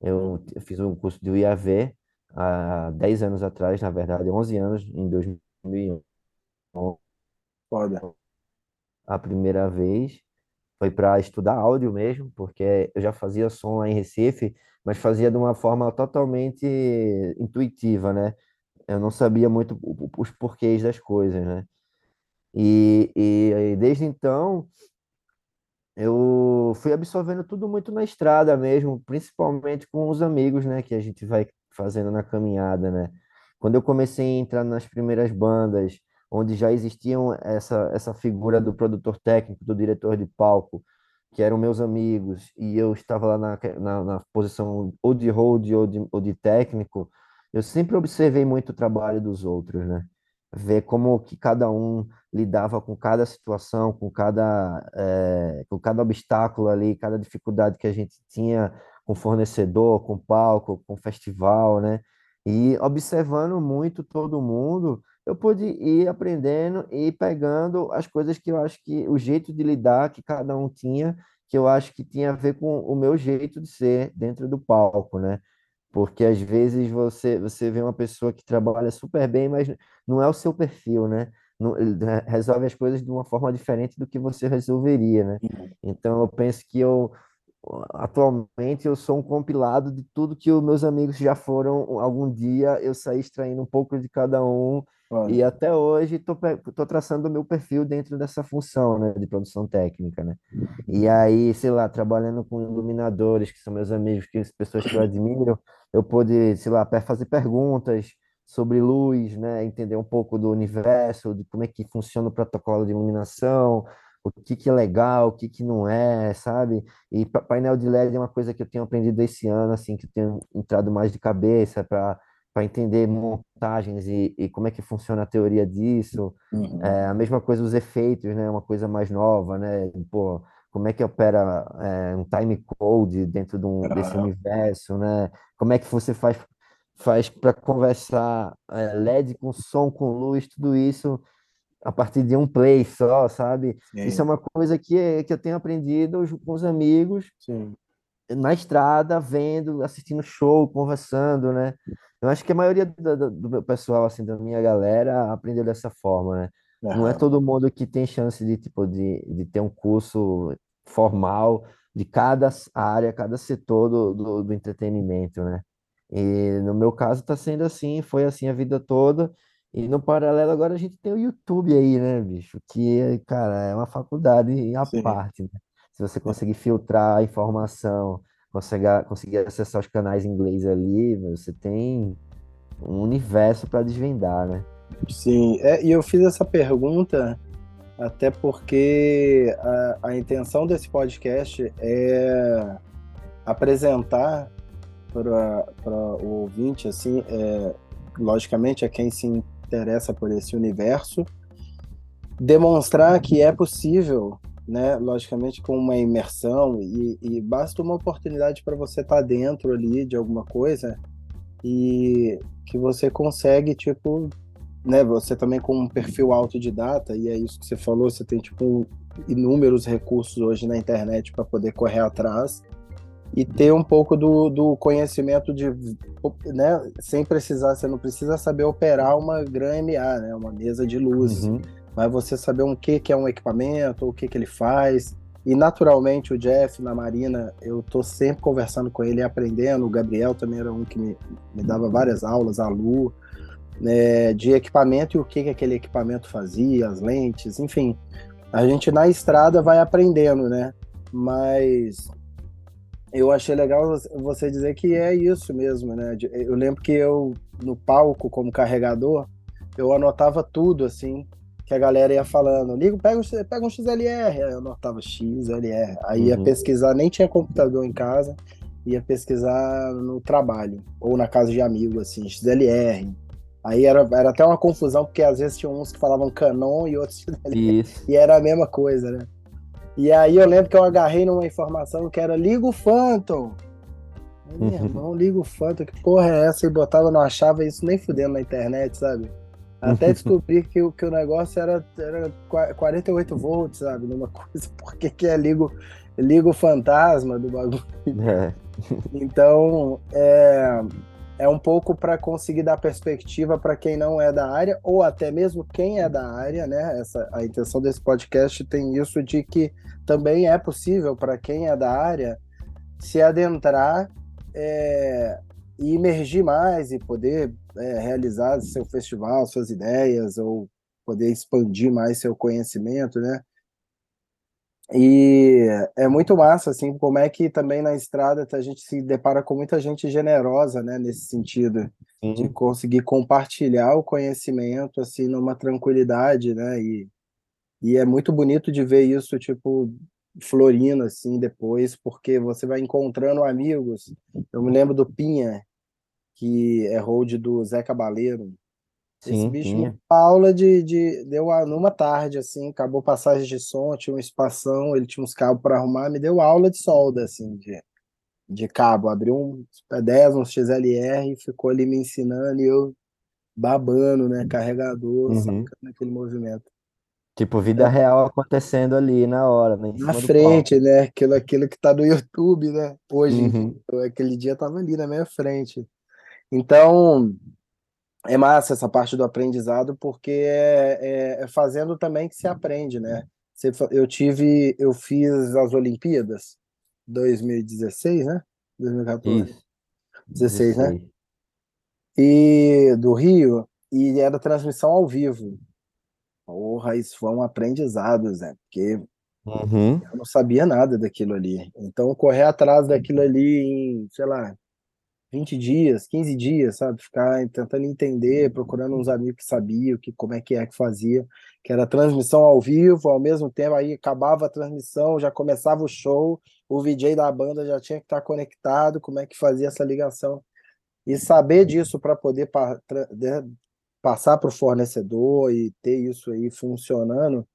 Eu, 0.00 0.44
eu 0.54 0.60
fiz 0.60 0.80
um 0.80 0.94
curso 0.94 1.18
de 1.22 1.30
IAV 1.30 1.94
há 2.34 2.90
10 2.90 3.22
anos 3.22 3.42
atrás, 3.42 3.80
na 3.80 3.90
verdade, 3.90 4.28
11 4.30 4.56
anos, 4.56 4.82
em 4.82 5.08
2001. 5.08 6.02
Foda. 7.70 8.14
A 9.06 9.18
primeira 9.18 9.68
vez 9.70 10.20
foi 10.78 10.90
para 10.90 11.18
estudar 11.20 11.54
áudio 11.54 11.92
mesmo, 11.92 12.32
porque 12.34 12.90
eu 12.94 13.00
já 13.00 13.12
fazia 13.12 13.48
som 13.48 13.78
lá 13.78 13.88
em 13.88 13.94
Recife, 13.94 14.54
mas 14.84 14.98
fazia 14.98 15.30
de 15.30 15.36
uma 15.36 15.54
forma 15.54 15.90
totalmente 15.92 16.66
intuitiva, 17.38 18.12
né? 18.12 18.34
eu 18.88 19.00
não 19.00 19.10
sabia 19.10 19.48
muito 19.48 19.78
os 20.16 20.30
porquês 20.30 20.82
das 20.82 20.98
coisas, 20.98 21.44
né? 21.44 21.64
E, 22.54 23.10
e, 23.16 23.76
desde 23.76 24.04
então 24.04 24.68
eu 25.96 26.72
fui 26.76 26.92
absorvendo 26.92 27.44
tudo 27.44 27.68
muito 27.68 27.92
na 27.92 28.02
estrada 28.02 28.56
mesmo, 28.56 29.02
principalmente 29.04 29.86
com 29.88 30.08
os 30.08 30.22
amigos, 30.22 30.64
né, 30.64 30.82
que 30.82 30.94
a 30.94 31.00
gente 31.00 31.24
vai 31.26 31.46
fazendo 31.70 32.10
na 32.10 32.22
caminhada, 32.22 32.90
né? 32.90 33.10
Quando 33.58 33.74
eu 33.76 33.82
comecei 33.82 34.24
a 34.24 34.38
entrar 34.40 34.64
nas 34.64 34.86
primeiras 34.86 35.30
bandas, 35.30 35.98
onde 36.30 36.54
já 36.54 36.72
existiam 36.72 37.34
essa 37.42 37.90
essa 37.94 38.14
figura 38.14 38.60
do 38.60 38.74
produtor 38.74 39.18
técnico, 39.18 39.64
do 39.64 39.74
diretor 39.74 40.16
de 40.16 40.26
palco, 40.26 40.84
que 41.32 41.42
eram 41.42 41.56
meus 41.56 41.80
amigos, 41.80 42.52
e 42.58 42.76
eu 42.76 42.92
estava 42.92 43.26
lá 43.26 43.38
na, 43.38 43.58
na, 43.80 44.04
na 44.04 44.24
posição 44.32 44.92
ou 45.02 45.14
de 45.14 45.30
hold 45.30 45.70
ou 45.72 45.86
de, 45.86 46.06
ou 46.12 46.20
de 46.20 46.34
técnico, 46.34 47.10
eu 47.52 47.62
sempre 47.62 47.96
observei 47.96 48.44
muito 48.44 48.70
o 48.70 48.74
trabalho 48.74 49.20
dos 49.20 49.44
outros, 49.44 49.86
né? 49.86 50.04
Ver 50.54 50.82
como 50.82 51.18
que 51.20 51.36
cada 51.36 51.70
um 51.70 52.06
lidava 52.32 52.80
com 52.80 52.94
cada 52.94 53.24
situação, 53.24 53.92
com 53.92 54.10
cada, 54.10 54.86
é, 54.94 55.64
com 55.68 55.78
cada 55.78 56.02
obstáculo 56.02 56.68
ali, 56.68 56.94
cada 56.96 57.18
dificuldade 57.18 57.78
que 57.78 57.86
a 57.86 57.92
gente 57.92 58.16
tinha 58.28 58.72
com 59.04 59.14
fornecedor, 59.14 60.04
com 60.04 60.18
palco, 60.18 60.82
com 60.86 60.96
festival, 60.96 61.80
né? 61.80 62.00
E 62.44 62.76
observando 62.80 63.60
muito 63.60 64.02
todo 64.02 64.40
mundo, 64.40 65.02
eu 65.24 65.36
pude 65.36 65.64
ir 65.64 66.08
aprendendo 66.08 66.86
e 66.90 67.12
pegando 67.12 67.92
as 67.92 68.06
coisas 68.06 68.38
que 68.38 68.50
eu 68.50 68.56
acho 68.56 68.78
que 68.82 69.08
o 69.08 69.16
jeito 69.16 69.52
de 69.52 69.62
lidar 69.62 70.10
que 70.10 70.22
cada 70.22 70.56
um 70.56 70.68
tinha, 70.68 71.16
que 71.48 71.56
eu 71.56 71.68
acho 71.68 71.94
que 71.94 72.04
tinha 72.04 72.30
a 72.30 72.36
ver 72.36 72.54
com 72.54 72.80
o 72.80 72.96
meu 72.96 73.16
jeito 73.16 73.60
de 73.60 73.68
ser 73.68 74.12
dentro 74.16 74.48
do 74.48 74.58
palco, 74.58 75.18
né? 75.18 75.38
Porque 75.92 76.24
às 76.24 76.40
vezes 76.40 76.90
você, 76.90 77.38
você 77.38 77.70
vê 77.70 77.82
uma 77.82 77.92
pessoa 77.92 78.32
que 78.32 78.44
trabalha 78.44 78.90
super 78.90 79.28
bem, 79.28 79.48
mas 79.48 79.68
não 80.08 80.22
é 80.22 80.26
o 80.26 80.32
seu 80.32 80.52
perfil, 80.52 81.06
né? 81.06 81.30
Não, 81.60 81.74
resolve 82.26 82.66
as 82.66 82.74
coisas 82.74 83.04
de 83.04 83.10
uma 83.10 83.24
forma 83.24 83.52
diferente 83.52 83.96
do 83.98 84.06
que 84.06 84.18
você 84.18 84.48
resolveria, 84.48 85.24
né? 85.24 85.38
Então 85.82 86.20
eu 86.20 86.28
penso 86.28 86.64
que 86.68 86.80
eu 86.80 87.12
atualmente 87.94 88.88
eu 88.88 88.96
sou 88.96 89.18
um 89.18 89.22
compilado 89.22 89.92
de 89.92 90.02
tudo 90.12 90.34
que 90.34 90.50
os 90.50 90.62
meus 90.62 90.82
amigos 90.82 91.16
já 91.16 91.36
foram 91.36 92.00
algum 92.00 92.28
dia, 92.28 92.80
eu 92.82 92.92
saí 92.92 93.20
extraindo 93.20 93.62
um 93.62 93.66
pouco 93.66 93.96
de 94.00 94.08
cada 94.08 94.44
um 94.44 94.82
e 95.28 95.42
até 95.42 95.74
hoje 95.74 96.16
estou 96.16 96.86
traçando 96.86 97.28
o 97.28 97.30
meu 97.30 97.44
perfil 97.44 97.84
dentro 97.84 98.16
dessa 98.16 98.42
função, 98.42 98.98
né, 98.98 99.12
de 99.12 99.26
produção 99.26 99.66
técnica, 99.66 100.24
né? 100.24 100.36
E 100.88 101.08
aí, 101.08 101.52
sei 101.54 101.70
lá, 101.70 101.88
trabalhando 101.88 102.44
com 102.44 102.62
iluminadores, 102.62 103.50
que 103.50 103.58
são 103.58 103.72
meus 103.72 103.92
amigos, 103.92 104.26
que 104.26 104.38
as 104.38 104.50
pessoas 104.50 104.84
que 104.84 104.94
eu 104.94 105.02
admiro, 105.02 105.58
eu 105.92 106.02
pude, 106.02 106.56
sei 106.56 106.72
lá, 106.72 106.86
fazer 107.02 107.26
perguntas 107.26 108.10
sobre 108.46 108.80
luz, 108.80 109.36
né, 109.36 109.64
entender 109.64 109.96
um 109.96 110.04
pouco 110.04 110.38
do 110.38 110.50
universo, 110.50 111.34
de 111.34 111.44
como 111.44 111.64
é 111.64 111.66
que 111.66 111.86
funciona 111.90 112.28
o 112.28 112.32
protocolo 112.32 112.84
de 112.84 112.92
iluminação, 112.92 113.84
o 114.24 114.30
que 114.30 114.54
que 114.56 114.68
é 114.68 114.72
legal, 114.72 115.28
o 115.28 115.32
que 115.32 115.48
que 115.48 115.64
não 115.64 115.88
é, 115.88 116.32
sabe? 116.34 116.84
E 117.10 117.26
painel 117.26 117.76
de 117.76 117.88
LED 117.88 118.14
é 118.14 118.18
uma 118.18 118.28
coisa 118.28 118.54
que 118.54 118.62
eu 118.62 118.66
tenho 118.68 118.84
aprendido 118.84 119.20
esse 119.20 119.48
ano, 119.48 119.72
assim, 119.72 119.96
que 119.96 120.06
eu 120.06 120.10
tenho 120.14 120.40
entrado 120.54 120.90
mais 120.90 121.10
de 121.12 121.18
cabeça 121.18 121.82
para 121.82 122.18
para 122.52 122.64
entender 122.64 123.06
montagens 123.06 124.06
e, 124.06 124.34
e, 124.36 124.48
como 124.48 124.68
é 124.68 124.70
que 124.70 124.82
funciona 124.82 125.22
a 125.22 125.26
teoria 125.26 125.66
disso. 125.66 126.34
Uhum. 126.52 126.80
É, 126.82 127.06
a 127.06 127.14
mesma 127.14 127.40
coisa 127.40 127.62
os 127.62 127.74
efeitos, 127.74 128.34
né? 128.36 128.48
Uma 128.48 128.60
coisa 128.60 128.86
mais 128.86 129.10
nova, 129.10 129.58
né? 129.58 129.90
Pô, 130.10 130.42
como 130.70 130.88
é 130.88 130.92
que 130.92 131.02
opera 131.02 131.66
é, 131.80 132.16
um 132.16 132.24
time 132.24 132.62
code 132.78 133.26
dentro 133.26 133.58
de 133.58 133.66
um, 133.66 133.80
desse 133.88 134.16
universo, 134.16 134.98
né? 134.98 135.30
Como 135.56 135.72
é 135.72 135.78
que 135.78 135.86
você 135.86 136.12
faz 136.14 136.36
faz 136.94 137.28
para 137.28 137.52
conversar 137.52 138.54
é, 138.70 138.94
LED 138.94 139.34
com 139.34 139.52
som, 139.52 139.90
com 139.90 140.12
luz, 140.12 140.46
tudo 140.46 140.76
isso 140.76 141.20
a 141.84 141.90
partir 141.90 142.22
de 142.22 142.36
um 142.36 142.46
play 142.46 142.84
só, 142.84 143.28
sabe? 143.28 143.76
Sim. 143.90 144.06
Isso 144.06 144.20
é 144.20 144.24
uma 144.24 144.38
coisa 144.38 144.78
que, 144.78 145.24
que 145.24 145.32
eu 145.32 145.38
tenho 145.38 145.56
aprendido 145.56 146.24
com 146.44 146.52
os 146.52 146.64
amigos 146.64 147.32
Sim. 147.40 147.74
na 148.30 148.54
estrada, 148.54 149.18
vendo, 149.18 149.82
assistindo 149.82 150.22
show, 150.22 150.68
conversando, 150.68 151.52
né? 151.52 151.74
Eu 152.22 152.28
acho 152.28 152.44
que 152.44 152.52
a 152.52 152.54
maioria 152.54 152.86
do, 152.86 153.30
do, 153.30 153.50
meu 153.50 153.62
pessoal, 153.62 154.04
assim, 154.04 154.24
da 154.24 154.36
minha 154.38 154.62
galera, 154.62 155.32
aprendeu 155.32 155.64
dessa 155.64 155.90
forma, 155.90 156.36
né? 156.36 156.48
Uhum. 156.80 156.96
Não 156.98 157.08
é 157.08 157.12
todo 157.12 157.42
mundo 157.42 157.68
que 157.70 157.84
tem 157.84 158.06
chance 158.06 158.44
de, 158.46 158.56
tipo, 158.56 158.86
de, 158.86 159.20
de 159.26 159.44
ter 159.44 159.60
um 159.60 159.68
curso 159.68 160.54
formal 160.86 161.64
de 161.94 162.04
cada 162.04 162.48
área, 162.72 163.12
cada 163.12 163.36
setor 163.36 163.88
do, 163.88 164.14
do, 164.14 164.42
do 164.44 164.54
entretenimento, 164.54 165.42
né? 165.42 165.62
E 166.10 166.60
no 166.62 166.74
meu 166.74 166.92
caso 166.92 167.22
está 167.22 167.36
sendo 167.36 167.64
assim, 167.64 168.02
foi 168.02 168.24
assim 168.24 168.48
a 168.48 168.52
vida 168.52 168.78
toda. 168.78 169.32
E 169.74 169.88
no 169.88 170.00
paralelo 170.00 170.50
agora 170.52 170.74
a 170.74 170.78
gente 170.78 170.96
tem 171.02 171.12
o 171.12 171.18
YouTube 171.18 171.72
aí, 171.72 171.98
né, 171.98 172.20
bicho? 172.20 172.60
Que, 172.70 173.18
cara, 173.26 173.62
é 173.64 173.74
uma 173.74 173.86
faculdade 173.86 174.76
à 174.76 174.84
Sim. 174.84 175.02
parte, 175.02 175.42
né? 175.42 175.58
Se 175.92 176.02
você 176.02 176.20
conseguir 176.20 176.54
filtrar 176.54 177.18
a 177.18 177.22
informação, 177.22 178.22
conseguir, 178.52 179.04
conseguir 179.04 179.38
acessar 179.38 179.80
os 179.80 179.86
canais 179.86 180.24
em 180.24 180.28
inglês 180.28 180.66
ali, 180.66 181.16
você 181.16 181.52
tem 181.52 182.16
um 182.80 183.00
universo 183.00 183.66
para 183.66 183.82
desvendar, 183.82 184.46
né? 184.46 184.64
Sim, 185.08 185.58
é, 185.60 185.82
e 185.82 185.90
eu 185.90 186.02
fiz 186.02 186.20
essa 186.20 186.44
pergunta 186.44 187.38
até 187.98 188.30
porque 188.30 189.54
a, 189.58 189.98
a 190.08 190.16
intenção 190.16 190.66
desse 190.66 190.88
podcast 190.88 191.72
é 191.78 192.76
apresentar 193.44 194.50
para 195.12 195.94
o 196.22 196.42
ouvinte, 196.42 196.88
assim, 196.88 197.22
é, 197.28 197.74
logicamente, 198.18 198.84
a 198.84 198.88
quem 198.88 199.10
se 199.10 199.26
interessa 199.26 200.12
por 200.12 200.30
esse 200.30 200.56
universo, 200.56 201.24
demonstrar 202.40 203.20
que 203.20 203.40
é 203.40 203.52
possível 203.52 204.38
né? 204.66 204.96
Logicamente 204.96 205.60
com 205.60 205.76
uma 205.76 205.96
imersão 205.96 206.80
e, 206.80 207.18
e 207.20 207.40
basta 207.40 207.82
uma 207.82 207.94
oportunidade 207.94 208.62
para 208.62 208.76
você 208.76 209.00
estar 209.00 209.16
tá 209.16 209.22
dentro 209.22 209.72
ali 209.72 210.04
de 210.04 210.16
alguma 210.16 210.44
coisa 210.44 210.98
e 211.64 212.38
que 212.66 212.78
você 212.78 213.10
consegue 213.10 213.74
tipo, 213.74 214.28
né? 214.84 215.04
Você 215.04 215.34
também 215.34 215.60
com 215.60 215.78
um 215.78 215.88
perfil 215.88 216.32
autodidata 216.32 217.16
e 217.16 217.28
é 217.28 217.36
isso 217.36 217.58
que 217.58 217.66
você 217.66 217.76
falou, 217.76 218.10
você 218.10 218.24
tem 218.24 218.38
tipo 218.38 218.86
inúmeros 219.28 219.84
recursos 219.84 220.38
hoje 220.38 220.66
na 220.66 220.76
internet 220.76 221.32
para 221.32 221.44
poder 221.44 221.72
correr 221.72 222.00
atrás 222.00 222.62
e 223.34 223.44
ter 223.44 223.72
um 223.72 223.82
pouco 223.82 224.16
do, 224.16 224.50
do 224.50 224.76
conhecimento 224.76 225.54
de, 225.54 225.70
né, 226.46 226.92
sem 227.00 227.24
precisar, 227.24 227.74
você 227.74 227.86
não 227.86 227.98
precisa 227.98 228.36
saber 228.36 228.64
operar 228.64 229.18
uma 229.18 229.42
Gran 229.42 229.82
MA, 229.82 230.20
né, 230.20 230.34
uma 230.34 230.52
mesa 230.52 230.86
de 230.86 230.98
luz. 230.98 231.44
Uhum 231.44 231.60
mas 231.94 232.10
você 232.10 232.36
saber 232.36 232.62
um 232.62 232.74
que, 232.74 232.98
que 233.00 233.12
é 233.12 233.16
um 233.16 233.28
equipamento, 233.28 234.08
o 234.08 234.12
que, 234.12 234.28
que 234.28 234.36
ele 234.36 234.46
faz, 234.46 235.14
E 235.44 235.56
naturalmente 235.56 236.32
o 236.32 236.38
Jeff 236.38 236.80
na 236.80 236.94
Marina, 236.94 237.52
eu 237.60 237.82
tô 237.82 238.02
sempre 238.02 238.40
conversando 238.40 238.90
com 238.90 239.02
ele 239.02 239.22
aprendendo. 239.22 239.84
O 239.84 239.90
Gabriel 239.90 240.34
também 240.34 240.60
era 240.60 240.72
um 240.72 240.84
que 240.84 240.98
me, 240.98 241.16
me 241.52 241.62
dava 241.64 241.88
várias 241.90 242.22
aulas, 242.22 242.60
a 242.60 242.68
Lu, 242.68 243.12
né, 243.80 244.32
de 244.32 244.52
equipamento 244.52 245.16
e 245.16 245.20
o 245.20 245.24
que, 245.24 245.42
que 245.42 245.50
aquele 245.50 245.74
equipamento 245.74 246.28
fazia, 246.28 246.88
as 246.88 247.00
lentes, 247.00 247.58
enfim. 247.58 247.98
A 248.52 248.66
gente 248.66 248.92
na 248.92 249.08
estrada 249.08 249.60
vai 249.60 249.78
aprendendo, 249.78 250.48
né? 250.48 250.72
Mas 251.10 252.08
eu 253.12 253.32
achei 253.32 253.54
legal 253.54 253.98
você 254.20 254.50
dizer 254.50 254.74
que 254.74 254.94
é 254.94 255.12
isso 255.14 255.52
mesmo, 255.52 255.96
né? 255.96 256.16
Eu 256.32 256.54
lembro 256.54 256.80
que 256.80 256.92
eu, 256.92 257.34
no 257.62 257.74
palco, 257.74 258.30
como 258.30 258.52
carregador, 258.52 259.26
eu 259.76 259.92
anotava 259.92 260.42
tudo, 260.42 260.84
assim, 260.84 261.26
que 261.72 261.76
a 261.76 261.78
galera 261.78 262.12
ia 262.12 262.24
falando, 262.24 262.76
ligo, 262.76 262.98
pega, 262.98 263.18
um, 263.18 263.44
pega 263.48 263.66
um 263.66 263.70
XLR, 263.70 264.42
aí 264.42 264.52
eu 264.52 264.58
anotava 264.58 265.00
XLR, 265.00 265.96
aí 266.04 266.24
ia 266.24 266.36
uhum. 266.36 266.44
pesquisar, 266.44 266.94
nem 266.94 267.08
tinha 267.08 267.26
computador 267.26 267.84
em 267.84 267.92
casa, 267.92 268.36
ia 268.84 269.00
pesquisar 269.00 269.92
no 269.94 270.20
trabalho, 270.20 270.82
ou 271.00 271.16
na 271.16 271.26
casa 271.26 271.50
de 271.50 271.62
amigo, 271.62 271.98
assim, 272.00 272.28
XLR. 272.28 273.10
Aí 273.64 273.86
era, 273.86 274.06
era 274.12 274.30
até 274.30 274.44
uma 274.44 274.58
confusão, 274.58 275.04
porque 275.04 275.22
às 275.22 275.38
vezes 275.38 275.56
tinha 275.56 275.70
uns 275.70 275.92
que 275.92 275.98
falavam 275.98 276.30
Canon 276.30 276.86
e 276.86 276.98
outros 276.98 277.20
XLR, 277.24 277.80
Isso. 277.80 278.04
e 278.06 278.16
era 278.16 278.36
a 278.36 278.40
mesma 278.40 278.66
coisa, 278.66 279.10
né? 279.10 279.26
E 279.96 280.12
aí 280.12 280.36
eu 280.36 280.46
lembro 280.46 280.68
que 280.68 280.76
eu 280.76 280.84
agarrei 280.84 281.24
numa 281.24 281.46
informação 281.46 282.10
que 282.10 282.20
era 282.20 282.36
liga 282.36 282.66
o 282.66 282.72
Phantom. 282.72 283.52
Meu 284.58 284.68
uhum. 284.68 284.74
irmão, 284.74 285.14
liga 285.14 285.38
o 285.38 285.44
Phantom, 285.44 285.86
que 285.86 286.02
porra 286.02 286.28
é 286.28 286.46
essa? 286.48 286.66
E 286.66 286.70
botava, 286.70 287.10
não 287.10 287.20
achava 287.20 287.64
isso 287.64 287.84
nem 287.84 287.96
fudendo 287.96 288.34
na 288.34 288.40
internet, 288.40 288.96
sabe? 288.98 289.30
Até 289.82 290.12
descobrir 290.12 290.62
que, 290.68 290.80
que 290.92 291.04
o 291.04 291.10
negócio 291.10 291.60
era, 291.60 291.84
era 291.98 292.30
48 292.74 293.36
volts, 293.36 293.80
sabe? 293.80 294.06
Numa 294.06 294.28
coisa, 294.30 294.68
porque 294.78 295.10
que 295.10 295.26
é 295.26 295.36
ligo, 295.36 295.72
ligo 296.16 296.52
fantasma 296.52 297.36
do 297.38 297.50
bagulho. 297.50 297.84
É. 298.06 298.52
Então, 299.12 300.00
é, 300.12 300.82
é 301.38 301.48
um 301.48 301.58
pouco 301.58 301.96
para 301.96 302.16
conseguir 302.16 302.62
dar 302.62 302.76
perspectiva 302.76 303.58
para 303.58 303.76
quem 303.76 303.96
não 303.96 304.20
é 304.20 304.32
da 304.32 304.48
área, 304.48 304.78
ou 304.84 305.02
até 305.02 305.32
mesmo 305.32 305.64
quem 305.64 306.00
é 306.00 306.08
da 306.08 306.30
área, 306.32 306.66
né? 306.68 307.00
Essa, 307.00 307.28
a 307.32 307.44
intenção 307.44 307.80
desse 307.80 308.00
podcast 308.00 308.64
tem 308.64 308.96
isso 308.96 309.20
de 309.20 309.42
que 309.42 309.72
também 310.06 310.48
é 310.48 310.56
possível 310.58 311.16
para 311.16 311.36
quem 311.36 311.68
é 311.68 311.76
da 311.76 311.90
área 311.90 312.38
se 313.00 313.20
adentrar 313.20 314.08
é, 314.54 315.40
e 315.78 315.96
emergir 315.96 316.44
mais 316.44 316.92
e 316.92 316.98
poder 317.00 317.52
é, 317.76 317.98
realizar 318.00 318.60
seu 318.60 318.84
festival, 318.84 319.46
suas 319.46 319.70
ideias, 319.70 320.38
ou 320.38 320.68
poder 321.04 321.30
expandir 321.30 321.92
mais 321.92 322.18
seu 322.18 322.34
conhecimento, 322.34 323.20
né? 323.20 323.42
E 324.94 325.68
é 325.96 326.06
muito 326.06 326.36
massa, 326.36 326.70
assim, 326.70 326.96
como 326.98 327.18
é 327.18 327.28
que 327.28 327.48
também 327.48 327.80
na 327.80 327.94
estrada 327.94 328.46
a 328.52 328.60
gente 328.60 328.82
se 328.82 329.00
depara 329.00 329.42
com 329.42 329.54
muita 329.54 329.80
gente 329.80 330.10
generosa, 330.10 330.82
né, 330.82 330.98
nesse 330.98 331.26
sentido, 331.26 331.90
de 332.22 332.48
conseguir 332.50 333.02
compartilhar 333.02 333.94
o 333.94 334.02
conhecimento, 334.02 335.00
assim, 335.00 335.28
numa 335.28 335.54
tranquilidade, 335.54 336.54
né, 336.54 336.82
e, 336.82 337.08
e 337.80 337.96
é 337.96 338.04
muito 338.04 338.32
bonito 338.32 338.70
de 338.70 338.84
ver 338.84 339.04
isso, 339.04 339.38
tipo, 339.38 339.90
florindo, 340.42 341.04
assim, 341.04 341.38
depois, 341.38 341.96
porque 341.96 342.38
você 342.38 342.66
vai 342.66 342.80
encontrando 342.80 343.44
amigos. 343.44 344.14
Eu 344.52 344.62
me 344.62 344.70
lembro 344.70 344.94
do 344.94 345.06
Pinha, 345.06 345.62
que 346.42 346.88
é 346.88 346.98
hold 346.98 347.38
do 347.38 347.64
Zé 347.64 347.84
Cabaleiro. 347.84 348.52
Sim, 349.20 349.38
Esse 349.38 349.48
bicho 349.48 349.68
tinha. 349.68 349.96
aula 350.10 350.52
de, 350.52 350.82
de 350.82 351.24
deu 351.26 351.46
numa 351.64 351.92
tarde 351.92 352.36
assim, 352.36 352.70
acabou 352.70 353.00
passagem 353.00 353.46
de 353.46 353.60
som, 353.60 353.96
tinha 353.96 354.16
um 354.16 354.18
espação, 354.18 354.96
ele 354.96 355.06
tinha 355.06 355.22
uns 355.22 355.32
cabos 355.32 355.62
para 355.62 355.76
arrumar, 355.76 356.10
me 356.10 356.18
deu 356.18 356.40
aula 356.40 356.68
de 356.68 356.78
solda 356.78 357.22
assim, 357.22 357.56
de, 357.58 357.80
de 358.48 358.66
cabo, 358.66 359.08
abriu 359.08 359.36
um 359.36 359.64
P10, 359.88 360.36
um 360.36 360.44
XLR 360.44 361.30
e 361.30 361.36
ficou 361.36 361.70
ali 361.70 361.86
me 361.86 361.98
ensinando 361.98 362.60
e 362.60 362.66
eu 362.66 362.92
babando, 363.54 364.28
né, 364.28 364.44
carregador, 364.50 365.30
uhum. 365.30 365.38
sacando 365.38 365.92
aquele 365.94 366.10
movimento. 366.10 366.64
Tipo, 367.36 367.60
vida 367.60 367.84
é. 367.84 367.88
real 367.88 368.26
acontecendo 368.26 368.96
ali 368.96 369.28
na 369.28 369.48
hora, 369.48 369.76
né? 369.76 369.94
Na 369.96 370.12
frente, 370.12 370.78
né? 370.80 371.02
Aquilo, 371.02 371.34
aquilo 371.34 371.68
que 371.68 371.78
tá 371.78 371.94
no 371.94 372.04
YouTube, 372.04 372.68
né? 372.72 372.96
Hoje, 373.10 373.40
uhum. 373.40 373.80
aquele 374.04 374.36
dia 374.36 374.56
tava 374.56 374.78
ali 374.78 374.96
na 374.96 375.06
minha 375.06 375.24
frente. 375.24 375.86
Então, 376.52 377.34
é 378.26 378.36
massa 378.36 378.74
essa 378.74 378.88
parte 378.88 379.16
do 379.16 379.24
aprendizado, 379.24 379.96
porque 379.96 380.30
é, 380.30 380.98
é, 381.00 381.44
é 381.44 381.48
fazendo 381.48 381.96
também 381.96 382.28
que 382.28 382.36
se 382.36 382.46
aprende, 382.46 383.00
né? 383.00 383.26
Eu 383.90 384.06
tive, 384.06 384.76
eu 384.78 384.92
fiz 384.92 385.54
as 385.56 385.72
Olimpíadas 385.72 386.58
2016, 387.06 388.26
né? 388.26 388.42
2014. 388.78 389.50
Isso. 389.50 389.62
16, 390.26 390.76
16, 390.76 390.76
né? 390.76 391.08
E 392.16 392.96
do 392.98 393.14
Rio, 393.14 393.66
e 393.90 394.20
era 394.20 394.38
transmissão 394.38 394.90
ao 394.90 395.06
vivo. 395.06 395.58
Porra, 396.46 396.96
isso 396.96 397.16
foi 397.18 397.30
um 397.30 397.42
aprendizado, 397.42 398.34
Zé, 398.34 398.54
porque 398.64 398.96
uhum. 399.46 400.02
eu 400.02 400.16
não 400.16 400.24
sabia 400.24 400.66
nada 400.66 400.98
daquilo 400.98 401.34
ali. 401.34 401.70
Então, 401.76 402.14
correr 402.14 402.42
atrás 402.42 402.88
daquilo 402.88 403.20
ali 403.20 403.62
em, 403.62 404.08
sei 404.10 404.26
lá, 404.26 404.54
20 405.32 405.56
dias, 405.56 406.06
15 406.06 406.36
dias, 406.36 406.76
sabe? 406.76 407.02
Ficar 407.02 407.48
tentando 407.48 407.84
entender, 407.84 408.52
procurando 408.52 408.96
uns 408.96 409.08
amigos 409.08 409.36
que 409.36 409.44
sabiam 409.44 409.96
que, 409.96 410.12
como 410.12 410.34
é 410.34 410.40
que 410.40 410.54
é 410.54 410.66
que 410.66 410.76
fazia, 410.76 411.26
que 411.64 411.72
era 411.72 411.86
transmissão 411.86 412.42
ao 412.42 412.60
vivo, 412.60 413.08
ao 413.08 413.18
mesmo 413.18 413.50
tempo, 413.50 413.74
aí 413.74 413.94
acabava 413.94 414.44
a 414.44 414.50
transmissão, 414.50 415.18
já 415.18 415.30
começava 415.30 415.82
o 415.82 415.88
show, 415.88 416.40
o 416.68 416.82
VJ 416.82 417.16
da 417.16 417.32
banda 417.32 417.64
já 417.64 417.80
tinha 417.80 417.98
que 417.98 418.04
estar 418.04 418.20
conectado, 418.20 419.00
como 419.00 419.20
é 419.20 419.26
que 419.26 419.36
fazia 419.36 419.68
essa 419.68 419.82
ligação. 419.82 420.44
E 421.06 421.16
saber 421.16 421.64
disso 421.64 421.98
para 421.98 422.14
poder 422.14 422.46
pa 422.46 422.78
passar 424.02 424.36
para 424.36 424.48
o 424.48 424.52
fornecedor 424.52 425.52
e 425.52 425.72
ter 425.80 425.96
isso 425.96 426.32
aí 426.32 426.50
funcionando 426.50 427.46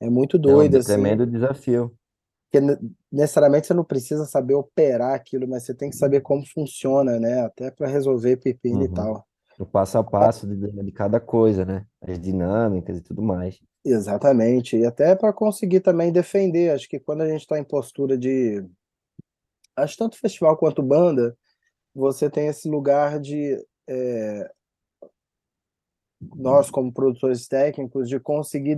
é 0.00 0.08
muito 0.08 0.38
doido. 0.38 0.74
É 0.74 0.78
um 0.78 0.80
assim. 0.80 0.92
tremendo 0.92 1.26
desafio. 1.26 1.92
Porque 2.50 2.78
necessariamente 3.10 3.66
você 3.66 3.74
não 3.74 3.84
precisa 3.84 4.24
saber 4.26 4.54
operar 4.54 5.14
aquilo, 5.14 5.48
mas 5.48 5.64
você 5.64 5.74
tem 5.74 5.90
que 5.90 5.96
saber 5.96 6.20
como 6.20 6.46
funciona, 6.46 7.18
né? 7.18 7.40
Até 7.40 7.70
para 7.70 7.88
resolver 7.88 8.36
pepino 8.36 8.78
uhum. 8.78 8.84
e 8.84 8.92
tal. 8.92 9.26
O 9.58 9.66
passo 9.66 9.98
a 9.98 10.04
passo 10.04 10.46
de, 10.46 10.70
de 10.70 10.92
cada 10.92 11.18
coisa, 11.18 11.64
né? 11.64 11.84
As 12.00 12.18
dinâmicas 12.18 12.98
e 12.98 13.00
tudo 13.00 13.20
mais. 13.20 13.58
Exatamente. 13.84 14.76
E 14.76 14.86
até 14.86 15.16
para 15.16 15.32
conseguir 15.32 15.80
também 15.80 16.12
defender. 16.12 16.70
Acho 16.70 16.88
que 16.88 17.00
quando 17.00 17.22
a 17.22 17.28
gente 17.28 17.40
está 17.40 17.58
em 17.58 17.64
postura 17.64 18.16
de. 18.16 18.64
Acho 19.74 19.96
tanto 19.96 20.18
festival 20.18 20.56
quanto 20.56 20.82
banda, 20.82 21.36
você 21.94 22.30
tem 22.30 22.46
esse 22.46 22.68
lugar 22.68 23.18
de. 23.18 23.60
É... 23.88 24.50
Nós, 26.36 26.70
como 26.70 26.92
produtores 26.92 27.46
técnicos, 27.46 28.08
de 28.08 28.18
conseguir 28.18 28.76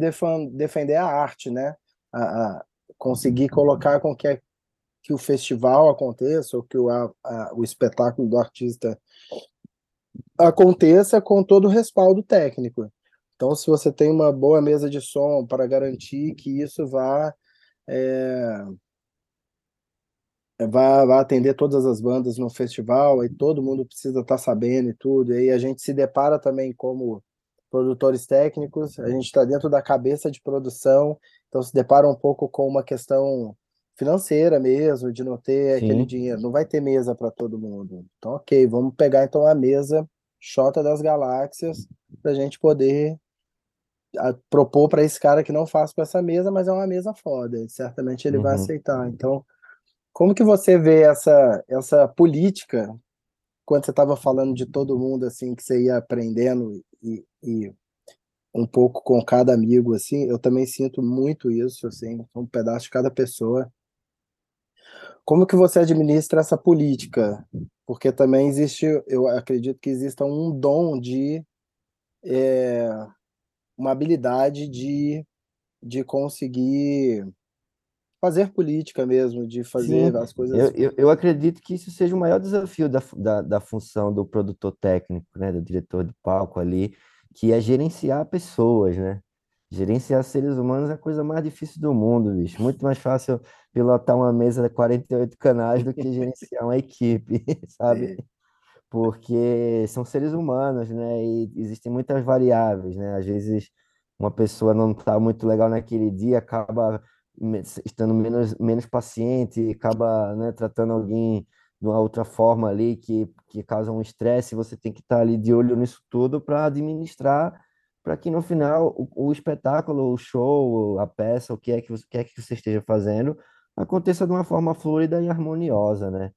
defender 0.53 0.97
a 0.97 1.07
arte, 1.07 1.51
né? 1.51 1.75
A, 2.13 2.23
a, 2.23 2.65
conseguir 2.99 3.49
colocar 3.49 4.01
com 4.01 4.15
que, 4.15 4.41
que 5.03 5.13
o 5.13 5.19
festival 5.19 5.89
aconteça, 5.89 6.57
ou 6.57 6.63
que 6.63 6.79
o, 6.79 6.89
a, 6.89 7.13
o 7.55 7.65
espetáculo 7.65 8.29
do 8.29 8.39
artista 8.39 8.99
aconteça 10.39 11.21
com 11.21 11.43
todo 11.43 11.67
o 11.67 11.71
respaldo 11.71 12.23
técnico. 12.23 12.91
Então, 13.37 13.55
se 13.55 13.67
você 13.67 13.91
tem 13.91 14.11
uma 14.11 14.33
boa 14.33 14.61
mesa 14.61 14.89
de 14.91 15.01
som 15.01 15.47
para 15.47 15.67
garantir 15.67 16.35
que 16.35 16.61
isso 16.61 16.87
vá, 16.87 17.35
é, 17.89 18.65
vá, 20.69 21.05
vá 21.07 21.21
atender 21.21 21.55
todas 21.55 21.87
as 21.87 22.01
bandas 22.01 22.37
no 22.37 22.51
festival, 22.51 23.21
aí 23.21 23.31
todo 23.31 23.63
mundo 23.63 23.87
precisa 23.87 24.21
estar 24.21 24.37
tá 24.37 24.39
sabendo 24.39 24.91
e 24.91 24.95
tudo, 24.95 25.33
e 25.33 25.39
aí 25.39 25.51
a 25.51 25.59
gente 25.59 25.81
se 25.81 25.95
depara 25.95 26.39
também 26.39 26.73
como 26.73 27.23
produtores 27.71 28.27
técnicos, 28.27 28.99
a 28.99 29.09
gente 29.09 29.25
está 29.25 29.45
dentro 29.45 29.71
da 29.71 29.81
cabeça 29.81 30.31
de 30.31 30.43
produção 30.43 31.19
então 31.51 31.63
se 31.63 31.75
depara 31.75 32.09
um 32.09 32.15
pouco 32.15 32.49
com 32.49 32.67
uma 32.67 32.83
questão 32.83 33.55
financeira 33.97 34.59
mesmo, 34.59 35.13
de 35.13 35.23
não 35.23 35.37
ter 35.37 35.79
Sim. 35.79 35.85
aquele 35.85 36.07
dinheiro. 36.07 36.41
Não 36.41 36.51
vai 36.51 36.65
ter 36.65 36.81
mesa 36.81 37.15
para 37.15 37.31
todo 37.31 37.59
mundo. 37.59 38.07
Então, 38.17 38.33
ok, 38.33 38.67
vamos 38.67 38.95
pegar 38.95 39.25
então 39.25 39.47
a 39.47 39.55
mesa 39.55 40.09
Xota 40.41 40.83
das 40.83 41.03
Galáxias 41.03 41.87
para 42.23 42.31
a 42.31 42.35
gente 42.35 42.59
poder 42.59 43.19
a, 44.17 44.33
propor 44.49 44.89
para 44.89 45.03
esse 45.03 45.21
cara 45.21 45.43
que 45.43 45.53
não 45.53 45.67
faça 45.67 45.93
com 45.95 46.01
essa 46.01 46.23
mesa, 46.23 46.51
mas 46.51 46.67
é 46.67 46.73
uma 46.73 46.87
mesa 46.87 47.13
foda. 47.13 47.59
Certamente 47.69 48.27
ele 48.27 48.39
uhum. 48.39 48.45
vai 48.45 48.55
aceitar. 48.55 49.07
Então, 49.09 49.45
como 50.13 50.35
que 50.35 50.43
você 50.43 50.79
vê 50.79 51.03
essa, 51.03 51.63
essa 51.69 52.09
política 52.09 52.89
quando 53.67 53.85
você 53.85 53.91
estava 53.91 54.17
falando 54.17 54.55
de 54.55 54.67
todo 54.67 54.99
mundo 54.99 55.27
assim 55.27 55.55
que 55.55 55.63
você 55.63 55.85
ia 55.85 55.99
aprendendo 55.99 56.83
e, 57.03 57.25
e 57.43 57.73
um 58.55 58.67
pouco 58.67 59.03
com 59.03 59.25
cada 59.25 59.55
amigo, 59.55 59.95
assim, 59.95 60.25
eu 60.25 60.39
também 60.39 60.67
sinto 60.67 61.03
muito 61.03 61.51
isso, 61.51 61.87
assim, 61.87 62.25
um 62.35 62.47
pedaço 62.47 62.85
de 62.85 62.91
cada 62.91 63.11
pessoa. 63.11 63.71
Como 65.25 65.47
que 65.47 65.55
você 65.55 65.79
administra 65.79 66.41
essa 66.41 66.59
política? 66.59 67.47
Porque 67.87 68.11
também 68.11 68.49
existe, 68.49 68.87
eu 69.07 69.29
acredito 69.29 69.79
que 69.81 69.91
exista 69.91 70.25
um 70.25 70.51
dom 70.51 70.99
de 70.99 71.45
é, 72.25 72.89
uma 73.77 73.93
habilidade 73.93 74.69
de, 74.69 75.25
de 75.83 76.05
conseguir 76.05 77.27
fazer 78.21 78.53
política 78.53 79.07
mesmo, 79.07 79.47
de 79.47 79.65
fazer 79.65 80.15
Sim, 80.15 80.19
as 80.19 80.33
coisas. 80.33 80.73
eu, 80.75 80.85
eu, 80.85 80.95
eu 80.97 81.11
acredito 81.11 81.61
que 81.63 81.75
isso 81.75 81.91
seja 81.91 82.15
o 82.15 82.19
maior 82.19 82.39
desafio 82.39 82.89
da, 82.89 83.03
da, 83.17 83.41
da 83.41 83.61
função 83.61 84.13
do 84.13 84.27
produtor 84.27 84.77
técnico, 84.79 85.27
né, 85.35 85.51
do 85.51 85.63
diretor 85.63 86.05
de 86.05 86.13
palco 86.23 86.61
ali, 86.61 86.95
que 87.35 87.53
é 87.53 87.61
gerenciar 87.61 88.27
pessoas, 88.27 88.97
né? 88.97 89.21
Gerenciar 89.71 90.25
seres 90.25 90.57
humanos 90.57 90.91
é 90.91 90.95
a 90.95 90.99
coisa 90.99 91.23
mais 91.23 91.45
difícil 91.45 91.81
do 91.81 91.95
mundo, 91.95 92.35
bicho. 92.35 92.61
Muito 92.63 92.83
mais 92.85 92.99
fácil 92.99 93.41
pilotar 93.73 94.17
uma 94.17 94.33
mesa 94.33 94.63
de 94.63 94.71
48 94.71 95.37
canais 95.39 95.85
do 95.85 95.95
que 95.95 96.13
gerenciar 96.13 96.65
uma 96.65 96.77
equipe, 96.77 97.45
sabe? 97.69 98.15
É, 98.15 98.17
porque 98.91 99.87
são 99.89 100.05
seres 100.05 100.33
humanos, 100.33 100.91
né? 100.91 101.25
E 101.25 101.53
existem 101.57 101.93
muitas 101.93 102.25
variáveis, 102.25 102.97
né? 102.97 103.17
Às 103.17 103.27
vezes 103.27 103.71
uma 104.19 104.31
pessoa 104.31 104.75
não 104.75 104.93
está 104.93 105.19
muito 105.21 105.47
legal 105.47 105.69
naquele 105.71 106.11
dia, 106.11 106.39
acaba 106.39 107.03
estando 107.87 108.13
menos, 108.15 108.55
menos 108.59 108.87
paciente, 108.87 109.71
acaba, 109.71 110.35
né, 110.37 110.53
tratando 110.53 110.93
alguém 110.93 111.47
de 111.81 111.87
uma 111.89 111.99
outra 111.99 112.25
forma 112.25 112.69
ali 112.69 112.97
que, 112.97 113.29
que 113.49 113.63
causa 113.63 113.91
um 113.93 114.01
estresse, 114.01 114.55
você 114.55 114.77
tem 114.77 114.93
que 114.93 115.01
estar 115.01 115.21
ali 115.21 115.37
de 115.39 115.53
olho 115.55 115.77
nisso 115.77 116.01
tudo 116.11 116.41
para 116.41 116.67
administrar, 116.67 117.61
para 118.03 118.17
que 118.17 118.31
no 118.31 118.43
final 118.43 118.95
o, 118.97 119.29
o 119.29 119.33
espetáculo, 119.33 120.13
o 120.13 120.17
show, 120.19 120.99
a 121.01 121.07
peça, 121.07 121.55
o 121.55 121.59
que 121.59 121.73
é 121.73 121.81
que 121.81 121.91
você, 121.91 122.05
que 122.11 122.19
é 122.19 122.25
que 122.25 122.41
você 122.41 122.55
esteja 122.55 122.83
fazendo, 122.83 123.37
aconteça 123.77 124.27
de 124.27 124.33
uma 124.33 124.45
forma 124.45 124.75
fluida 124.75 125.23
e 125.23 125.29
harmoniosa, 125.29 126.11
né? 126.11 126.33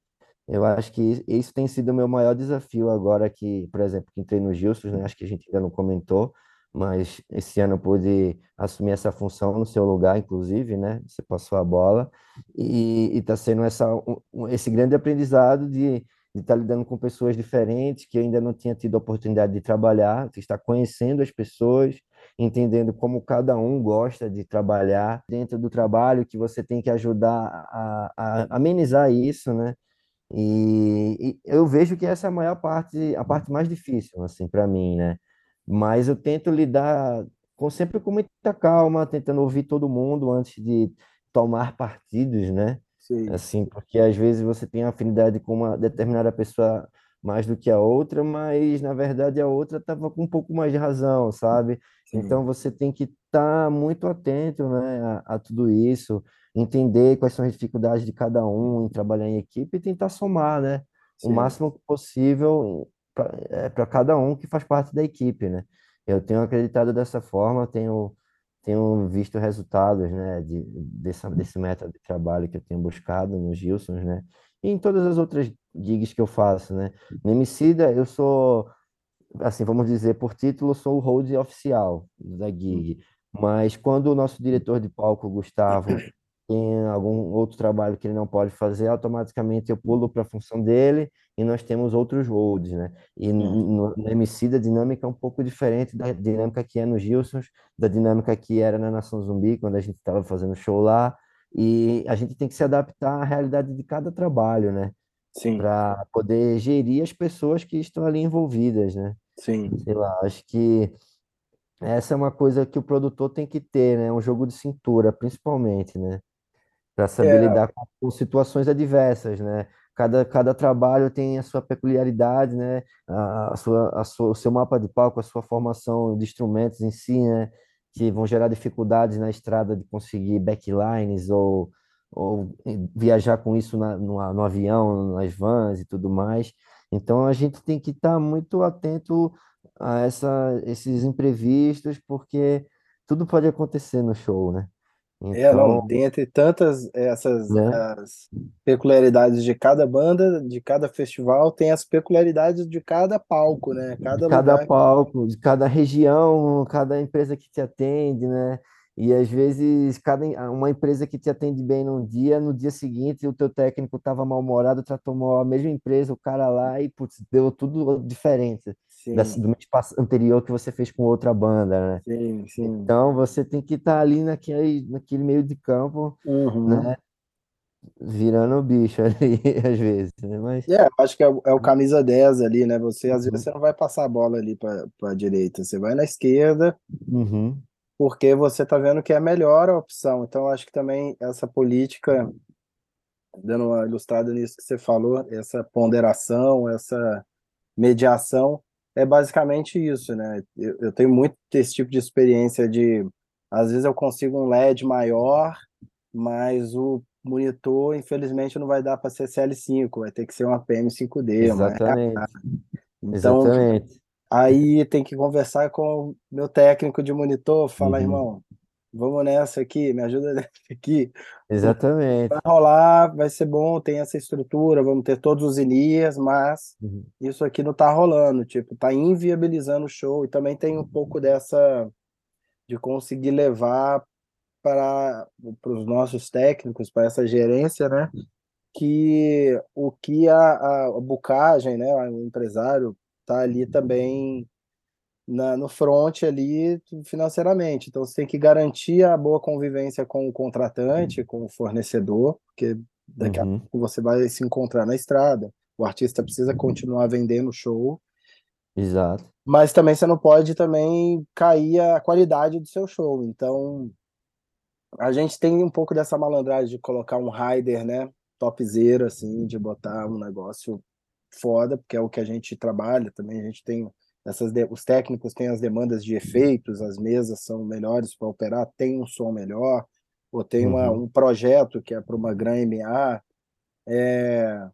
Eu 0.46 0.64
acho 0.64 0.92
que 0.92 1.02
is- 1.02 1.24
isso 1.26 1.54
tem 1.54 1.66
sido 1.66 1.90
o 1.90 1.94
meu 1.94 2.06
maior 2.08 2.34
desafio 2.34 2.90
agora 2.90 3.30
que, 3.30 3.66
por 3.68 3.80
exemplo, 3.80 4.10
que 4.14 4.20
entrei 4.20 4.40
no 4.40 4.52
Gilson, 4.52 4.88
né? 4.90 5.04
Acho 5.04 5.16
que 5.16 5.24
a 5.24 5.28
gente 5.28 5.46
ainda 5.48 5.60
não 5.60 5.70
comentou, 5.70 6.32
mas 6.74 7.22
esse 7.30 7.60
ano 7.60 7.78
pude 7.78 8.38
assumir 8.58 8.92
essa 8.92 9.12
função 9.12 9.58
no 9.58 9.66
seu 9.66 9.84
lugar, 9.84 10.18
inclusive, 10.18 10.76
né? 10.76 11.00
Você 11.06 11.22
passou 11.22 11.58
a 11.58 11.64
bola 11.64 12.10
e 12.56 13.10
está 13.18 13.36
sendo 13.36 13.62
essa, 13.64 13.86
um- 14.32 14.48
esse 14.48 14.70
grande 14.70 14.94
aprendizado 14.94 15.68
de 15.70 16.04
estar 16.34 16.56
lidando 16.56 16.84
com 16.84 16.98
pessoas 16.98 17.36
diferentes 17.36 18.06
que 18.06 18.18
ainda 18.18 18.40
não 18.40 18.52
tinha 18.52 18.74
tido 18.74 18.96
a 18.96 18.98
oportunidade 18.98 19.52
de 19.52 19.60
trabalhar, 19.60 20.28
de 20.30 20.40
estar 20.40 20.58
conhecendo 20.58 21.22
as 21.22 21.30
pessoas, 21.30 21.96
entendendo 22.38 22.92
como 22.92 23.22
cada 23.22 23.56
um 23.56 23.80
gosta 23.82 24.28
de 24.28 24.44
trabalhar 24.44 25.22
dentro 25.28 25.56
do 25.58 25.70
trabalho, 25.70 26.26
que 26.26 26.36
você 26.36 26.62
tem 26.62 26.82
que 26.82 26.90
ajudar 26.90 27.46
a, 27.70 28.12
a 28.16 28.56
amenizar 28.56 29.12
isso, 29.12 29.52
né? 29.54 29.74
E, 30.34 31.16
e 31.32 31.40
eu 31.44 31.66
vejo 31.66 31.96
que 31.96 32.06
essa 32.06 32.26
é 32.26 32.28
a 32.28 32.30
maior 32.30 32.56
parte, 32.56 33.14
a 33.16 33.24
parte 33.24 33.50
mais 33.52 33.68
difícil, 33.68 34.22
assim, 34.24 34.48
para 34.48 34.66
mim, 34.66 34.96
né? 34.96 35.16
Mas 35.66 36.08
eu 36.08 36.16
tento 36.16 36.50
lidar 36.50 37.24
com, 37.56 37.70
sempre 37.70 38.00
com 38.00 38.10
muita 38.12 38.52
calma, 38.54 39.06
tentando 39.06 39.40
ouvir 39.42 39.64
todo 39.64 39.88
mundo 39.88 40.30
antes 40.32 40.62
de 40.62 40.92
tomar 41.32 41.76
partidos, 41.76 42.50
né? 42.50 42.80
sim, 42.98 43.30
Assim, 43.30 43.64
porque 43.64 43.98
às 43.98 44.16
vezes 44.16 44.42
você 44.42 44.66
tem 44.66 44.84
afinidade 44.84 45.40
com 45.40 45.54
uma 45.54 45.78
determinada 45.78 46.30
pessoa 46.30 46.86
mais 47.22 47.46
do 47.46 47.56
que 47.56 47.70
a 47.70 47.78
outra, 47.80 48.22
mas 48.22 48.82
na 48.82 48.92
verdade 48.92 49.40
a 49.40 49.46
outra 49.46 49.78
estava 49.78 50.10
com 50.10 50.24
um 50.24 50.28
pouco 50.28 50.52
mais 50.54 50.72
de 50.72 50.78
razão, 50.78 51.32
sabe? 51.32 51.78
sim, 52.04 52.34
Então 52.34 52.44
você 52.44 52.70
tem 52.70 52.92
que 52.92 53.04
estar 53.04 53.70
muito 53.70 54.06
atento, 54.06 54.68
né, 54.68 55.00
a, 55.02 55.34
a 55.36 55.38
tudo 55.38 55.70
isso, 55.70 56.22
entender 56.54 57.16
quais 57.18 57.32
são 57.34 57.44
as 57.46 57.52
dificuldades 57.52 58.04
de 58.04 58.12
cada 58.12 58.46
um 58.46 58.84
em 58.86 58.88
trabalhar 58.90 59.26
em 59.28 59.38
equipe 59.38 59.76
e 59.78 59.80
tentar 59.80 60.10
somar, 60.10 60.60
né, 60.60 60.82
o 61.22 61.28
sim. 61.28 61.30
máximo 61.30 61.80
possível 61.86 62.88
para 63.14 63.86
cada 63.86 64.16
um 64.16 64.36
que 64.36 64.46
faz 64.46 64.64
parte 64.64 64.94
da 64.94 65.02
equipe, 65.02 65.48
né? 65.48 65.64
Eu 66.06 66.20
tenho 66.20 66.42
acreditado 66.42 66.92
dessa 66.92 67.20
forma, 67.20 67.66
tenho 67.66 68.14
tenho 68.64 69.06
visto 69.08 69.38
resultados, 69.38 70.10
né, 70.10 70.40
de, 70.40 70.64
dessa, 70.66 71.28
desse 71.30 71.58
método 71.58 71.92
de 71.92 72.00
trabalho 72.00 72.48
que 72.48 72.56
eu 72.56 72.62
tenho 72.62 72.80
buscado 72.80 73.38
nos 73.38 73.58
Gilsons, 73.58 74.02
né, 74.02 74.24
e 74.62 74.70
em 74.70 74.78
todas 74.78 75.06
as 75.06 75.18
outras 75.18 75.52
gigs 75.74 76.14
que 76.14 76.20
eu 76.20 76.26
faço, 76.26 76.74
né. 76.74 76.90
No 77.22 77.30
Emicida, 77.30 77.92
eu 77.92 78.06
sou, 78.06 78.66
assim, 79.40 79.64
vamos 79.64 79.86
dizer, 79.86 80.14
por 80.14 80.34
título, 80.34 80.74
sou 80.74 80.96
o 80.96 81.00
hold 81.00 81.30
oficial 81.32 82.08
da 82.18 82.48
gig, 82.48 82.98
mas 83.30 83.76
quando 83.76 84.06
o 84.06 84.14
nosso 84.14 84.42
diretor 84.42 84.80
de 84.80 84.88
palco, 84.88 85.28
Gustavo, 85.28 85.90
tem 86.46 86.84
algum 86.86 87.32
outro 87.32 87.56
trabalho 87.56 87.96
que 87.96 88.06
ele 88.06 88.14
não 88.14 88.26
pode 88.26 88.50
fazer, 88.50 88.88
automaticamente 88.88 89.70
eu 89.70 89.76
pulo 89.76 90.08
para 90.08 90.22
a 90.22 90.24
função 90.24 90.60
dele 90.62 91.10
e 91.36 91.44
nós 91.44 91.62
temos 91.62 91.94
outros 91.94 92.28
holds, 92.28 92.72
né? 92.72 92.92
E 93.16 93.32
no, 93.32 93.94
no 93.96 94.08
Emicida 94.08 94.56
a 94.56 94.60
dinâmica 94.60 95.06
é 95.06 95.08
um 95.08 95.12
pouco 95.12 95.42
diferente 95.42 95.96
da 95.96 96.12
dinâmica 96.12 96.62
que 96.62 96.78
é 96.78 96.86
no 96.86 96.98
Gilsons, 96.98 97.46
da 97.78 97.88
dinâmica 97.88 98.36
que 98.36 98.60
era 98.60 98.78
na 98.78 98.90
Nação 98.90 99.22
Zumbi, 99.22 99.58
quando 99.58 99.76
a 99.76 99.80
gente 99.80 99.96
estava 99.96 100.22
fazendo 100.24 100.54
show 100.54 100.80
lá, 100.80 101.16
e 101.54 102.04
a 102.08 102.14
gente 102.16 102.34
tem 102.34 102.48
que 102.48 102.54
se 102.54 102.64
adaptar 102.64 103.22
à 103.22 103.24
realidade 103.24 103.72
de 103.74 103.82
cada 103.84 104.10
trabalho, 104.12 104.72
né? 104.72 104.92
Sim, 105.36 105.58
Para 105.58 106.06
poder 106.12 106.58
gerir 106.58 107.02
as 107.02 107.12
pessoas 107.12 107.64
que 107.64 107.78
estão 107.78 108.06
ali 108.06 108.20
envolvidas, 108.20 108.94
né? 108.94 109.16
sim. 109.38 109.70
Sei 109.84 109.94
lá, 109.94 110.20
acho 110.22 110.44
que 110.46 110.92
essa 111.80 112.14
é 112.14 112.16
uma 112.16 112.30
coisa 112.32 112.66
que 112.66 112.78
o 112.78 112.82
produtor 112.82 113.30
tem 113.30 113.46
que 113.46 113.60
ter, 113.60 113.98
né? 113.98 114.12
Um 114.12 114.20
jogo 114.20 114.46
de 114.46 114.54
cintura, 114.54 115.12
principalmente, 115.12 115.98
né? 115.98 116.20
Para 116.96 117.08
saber 117.08 117.36
É, 117.36 117.48
lidar 117.48 117.68
com, 117.72 117.84
com 118.00 118.10
situações 118.10 118.68
adversas, 118.68 119.40
né? 119.40 119.66
Cada, 119.94 120.24
cada 120.24 120.54
trabalho 120.54 121.10
tem 121.10 121.38
a 121.38 121.42
sua 121.42 121.62
peculiaridade, 121.62 122.56
né? 122.56 122.82
A, 123.08 123.54
a 123.54 123.56
sua, 123.56 123.88
a 124.00 124.04
sua, 124.04 124.30
o 124.30 124.34
seu 124.34 124.50
mapa 124.50 124.78
de 124.78 124.88
palco, 124.88 125.20
a 125.20 125.22
sua 125.22 125.42
formação 125.42 126.16
de 126.16 126.24
instrumentos 126.24 126.80
em 126.80 126.90
si, 126.90 127.20
né? 127.20 127.50
Que 127.94 128.10
vão 128.10 128.26
gerar 128.26 128.48
dificuldades 128.48 129.18
na 129.18 129.30
estrada 129.30 129.76
de 129.76 129.84
conseguir 129.84 130.38
backlines 130.40 131.30
ou, 131.30 131.70
ou 132.12 132.54
viajar 132.94 133.38
com 133.38 133.56
isso 133.56 133.78
na, 133.78 133.96
no, 133.96 134.32
no 134.32 134.42
avião, 134.42 135.12
nas 135.14 135.32
vans 135.34 135.80
e 135.80 135.84
tudo 135.84 136.10
mais. 136.10 136.52
Então 136.92 137.26
a 137.26 137.32
gente 137.32 137.62
tem 137.62 137.78
que 137.80 137.90
estar 137.90 138.18
muito 138.20 138.62
atento 138.62 139.32
a 139.80 140.00
essa, 140.00 140.60
esses 140.64 141.04
imprevistos, 141.04 142.00
porque 142.06 142.66
tudo 143.06 143.26
pode 143.26 143.46
acontecer 143.46 144.02
no 144.02 144.14
show, 144.14 144.52
né? 144.52 144.68
É, 145.32 145.52
não, 145.54 145.80
Então, 145.80 145.86
tem 145.86 146.04
entre 146.04 146.26
tantas 146.26 146.88
essas 146.94 147.48
né? 147.48 147.76
as 147.98 148.28
peculiaridades 148.64 149.44
de 149.44 149.54
cada 149.54 149.86
banda, 149.86 150.42
de 150.42 150.60
cada 150.60 150.88
festival, 150.88 151.52
tem 151.52 151.70
as 151.70 151.84
peculiaridades 151.84 152.68
de 152.68 152.80
cada 152.80 153.18
palco, 153.18 153.72
né? 153.74 153.96
de 153.96 154.02
Cada 154.02 154.28
cada 154.28 154.52
lugar. 154.52 154.66
palco, 154.66 155.26
de 155.26 155.38
cada 155.38 155.66
região, 155.66 156.64
cada 156.68 157.00
empresa 157.00 157.36
que 157.36 157.48
te 157.50 157.60
atende, 157.60 158.26
né? 158.26 158.58
E 158.96 159.12
às 159.12 159.28
vezes 159.28 159.98
cada 159.98 160.24
uma 160.50 160.70
empresa 160.70 161.06
que 161.06 161.18
te 161.18 161.28
atende 161.28 161.62
bem 161.62 161.84
num 161.84 162.04
dia, 162.06 162.38
no 162.40 162.54
dia 162.54 162.70
seguinte 162.70 163.26
o 163.26 163.32
teu 163.32 163.48
técnico 163.50 163.96
estava 163.96 164.24
mal-humorado, 164.24 164.84
tratou 164.84 165.14
mal 165.16 165.40
a 165.40 165.44
mesma 165.44 165.70
empresa, 165.70 166.12
o 166.12 166.16
cara 166.16 166.48
lá 166.48 166.80
e 166.80 166.88
putz, 166.88 167.22
deu 167.30 167.50
tudo 167.50 168.00
diferente 168.06 168.76
Sim, 169.04 169.36
do 169.36 169.48
mês 169.48 169.66
anterior 169.98 170.42
que 170.42 170.50
você 170.52 170.72
fez 170.72 170.90
com 170.92 171.02
outra 171.04 171.32
banda, 171.34 171.96
né? 171.96 172.02
sim, 172.04 172.46
sim. 172.48 172.94
Então 172.94 173.14
você 173.14 173.44
tem 173.44 173.62
que 173.62 173.74
estar 173.74 174.00
ali 174.00 174.22
naquele, 174.22 174.82
naquele 174.90 175.24
meio 175.24 175.42
de 175.44 175.56
campo, 175.56 176.18
Uhum. 176.24 176.66
né? 176.66 176.96
Virando 178.00 178.56
o 178.58 178.62
bicho 178.62 179.02
ali 179.02 179.40
às 179.66 179.78
vezes, 179.78 180.12
né? 180.22 180.38
Mas 180.38 180.66
É, 180.68 180.88
acho 180.98 181.16
que 181.16 181.22
é 181.22 181.28
o, 181.28 181.42
é 181.44 181.52
o 181.52 181.60
camisa 181.60 182.02
10 182.02 182.40
ali, 182.40 182.64
né? 182.64 182.78
Você, 182.78 183.10
às 183.10 183.24
vezes, 183.24 183.30
uhum, 183.32 183.44
você 183.44 183.50
não 183.50 183.60
vai 183.60 183.74
passar 183.74 184.04
a 184.04 184.08
bola 184.08 184.38
ali 184.38 184.56
para 184.56 184.88
a 185.10 185.14
direita, 185.14 185.62
você 185.62 185.78
vai 185.78 185.94
na 185.94 186.04
esquerda, 186.04 186.74
uhum, 187.08 187.62
porque 187.98 188.34
você 188.34 188.64
tá 188.66 188.78
vendo 188.78 189.02
que 189.02 189.12
é 189.12 189.16
a 189.16 189.20
melhor 189.20 189.68
opção. 189.70 190.24
Então, 190.24 190.48
acho 190.48 190.66
que 190.66 190.72
também 190.72 191.16
essa 191.20 191.46
política, 191.46 192.30
dando 193.42 193.66
uma 193.68 193.84
ilustrada 193.86 194.32
nisso 194.32 194.56
que 194.56 194.62
você 194.62 194.78
falou, 194.78 195.26
essa 195.30 195.62
ponderação, 195.64 196.68
essa 196.68 197.24
mediação, 197.76 198.62
é 198.96 199.04
basicamente 199.04 199.78
isso, 199.78 200.14
né? 200.14 200.42
Eu, 200.56 200.76
eu 200.80 200.92
tenho 200.92 201.08
muito 201.10 201.36
esse 201.52 201.72
tipo 201.74 201.90
de 201.90 201.98
experiência 201.98 202.68
de, 202.68 203.06
às 203.50 203.70
vezes 203.70 203.84
eu 203.84 203.94
consigo 203.94 204.40
um 204.40 204.48
LED 204.48 204.84
maior, 204.84 205.56
mas 206.12 206.74
o 206.74 207.02
monitor, 207.24 207.96
infelizmente, 207.96 208.58
não 208.58 208.66
vai 208.66 208.82
dar 208.82 208.96
para 208.96 209.10
ser 209.10 209.26
CL5, 209.26 210.00
vai 210.00 210.12
ter 210.12 210.26
que 210.26 210.34
ser 210.34 210.44
uma 210.44 210.60
PM5D, 210.60 211.52
uma 211.52 211.68
exatamente, 211.68 212.14
Então, 213.02 213.40
exatamente. 213.40 214.00
aí 214.30 214.84
tem 214.84 215.02
que 215.02 215.16
conversar 215.16 215.70
com 215.70 216.10
o 216.10 216.16
meu 216.30 216.48
técnico 216.48 217.02
de 217.02 217.12
monitor, 217.12 217.68
falar, 217.68 217.98
Uhum. 217.98 218.04
irmão, 218.04 218.42
vamos 218.94 219.24
nessa 219.24 219.60
aqui, 219.60 219.92
me 219.92 220.02
ajuda 220.02 220.32
nessa 220.34 220.48
aqui. 220.70 221.10
Vai 221.48 221.56
Exatamente. 221.58 222.34
rolar, 222.46 223.14
vai 223.14 223.28
ser 223.28 223.44
bom, 223.46 223.80
tem 223.80 223.98
essa 223.98 224.16
estrutura, 224.16 224.82
vamos 224.82 225.04
ter 225.04 225.16
todos 225.18 225.44
os 225.44 225.58
Ilias, 225.58 226.16
mas 226.16 226.76
Uhum. 226.80 227.04
isso 227.20 227.44
aqui 227.44 227.62
não 227.62 227.74
tá 227.74 227.90
rolando, 227.92 228.44
tipo, 228.44 228.76
tá 228.76 228.92
inviabilizando 228.92 229.86
o 229.86 229.88
show. 229.88 230.24
E 230.24 230.28
também 230.28 230.56
tem 230.56 230.78
um 230.78 230.86
pouco 230.86 231.20
dessa 231.20 231.90
de 232.68 232.78
conseguir 232.78 233.30
levar 233.30 234.02
para 234.62 235.28
os 235.66 235.84
nossos 235.84 236.30
técnicos, 236.30 236.90
para 236.90 237.04
essa 237.04 237.26
gerência, 237.26 237.88
né? 237.88 238.10
Que 238.74 239.60
o 239.74 239.92
que 239.92 240.28
a, 240.28 240.36
a, 240.36 240.86
a 240.86 241.00
bucagem, 241.00 241.76
né? 241.76 241.94
O 242.08 242.24
empresário 242.24 242.96
tá 243.26 243.40
ali 243.40 243.66
também 243.66 244.48
na, 245.26 245.56
no 245.56 245.68
front 245.68 246.22
ali 246.22 246.80
financeiramente. 247.04 247.88
Então 247.88 248.04
você 248.04 248.14
tem 248.14 248.26
que 248.26 248.38
garantir 248.38 249.02
a 249.04 249.16
boa 249.16 249.40
convivência 249.40 250.04
com 250.04 250.28
o 250.28 250.32
contratante, 250.32 251.24
com 251.24 251.44
o 251.44 251.48
fornecedor, 251.48 252.38
porque 252.46 252.78
daqui 253.08 253.40
a 253.40 253.44
Uhum, 253.44 253.58
pouco 253.60 253.78
você 253.78 254.00
vai 254.00 254.28
se 254.28 254.44
encontrar 254.44 254.86
na 254.86 254.94
estrada. 254.94 255.52
O 255.76 255.84
artista 255.84 256.22
precisa 256.22 256.54
continuar 256.54 257.06
vendendo 257.08 257.48
o 257.48 257.52
show, 257.52 258.00
exato. 258.76 259.28
mas 259.44 259.72
também 259.72 259.94
você 259.94 260.06
não 260.06 260.18
pode 260.18 260.54
também 260.54 261.26
cair 261.34 261.80
a 261.80 262.00
qualidade 262.00 262.60
do 262.60 262.66
seu 262.66 262.86
show. 262.86 263.24
Então 263.24 263.90
a 264.98 265.10
gente 265.12 265.38
tem 265.38 265.62
um 265.64 265.70
pouco 265.70 265.94
dessa 265.94 266.16
malandragem 266.18 266.76
de 266.76 266.78
colocar 266.78 267.18
um 267.18 267.30
rider, 267.30 267.84
né? 267.84 268.10
Topzera, 268.38 269.06
assim, 269.06 269.46
de 269.46 269.58
botar 269.58 270.06
um 270.06 270.18
negócio 270.18 270.80
foda, 271.40 271.76
porque 271.76 271.96
é 271.96 272.00
o 272.00 272.08
que 272.08 272.20
a 272.20 272.24
gente 272.24 272.56
trabalha 272.56 273.10
também. 273.12 273.40
A 273.40 273.44
gente 273.44 273.64
tem 273.64 273.90
essas 274.24 274.52
de... 274.52 274.64
os 274.70 274.84
técnicos 274.84 275.34
têm 275.34 275.48
as 275.48 275.60
demandas 275.60 276.04
de 276.04 276.14
efeitos, 276.14 276.80
as 276.80 276.96
mesas 276.98 277.42
são 277.42 277.64
melhores 277.64 278.16
para 278.16 278.28
operar, 278.28 278.70
tem 278.76 279.00
um 279.00 279.06
som 279.06 279.30
melhor, 279.32 279.84
ou 280.32 280.42
tem 280.42 280.66
uma, 280.66 280.90
Uhum. 280.90 281.04
um 281.04 281.08
projeto 281.08 281.82
que 281.82 281.94
é 281.94 282.00
para 282.00 282.16
uma 282.16 282.34
Gran 282.34 282.64
MA, 282.66 283.22
é... 283.86 284.68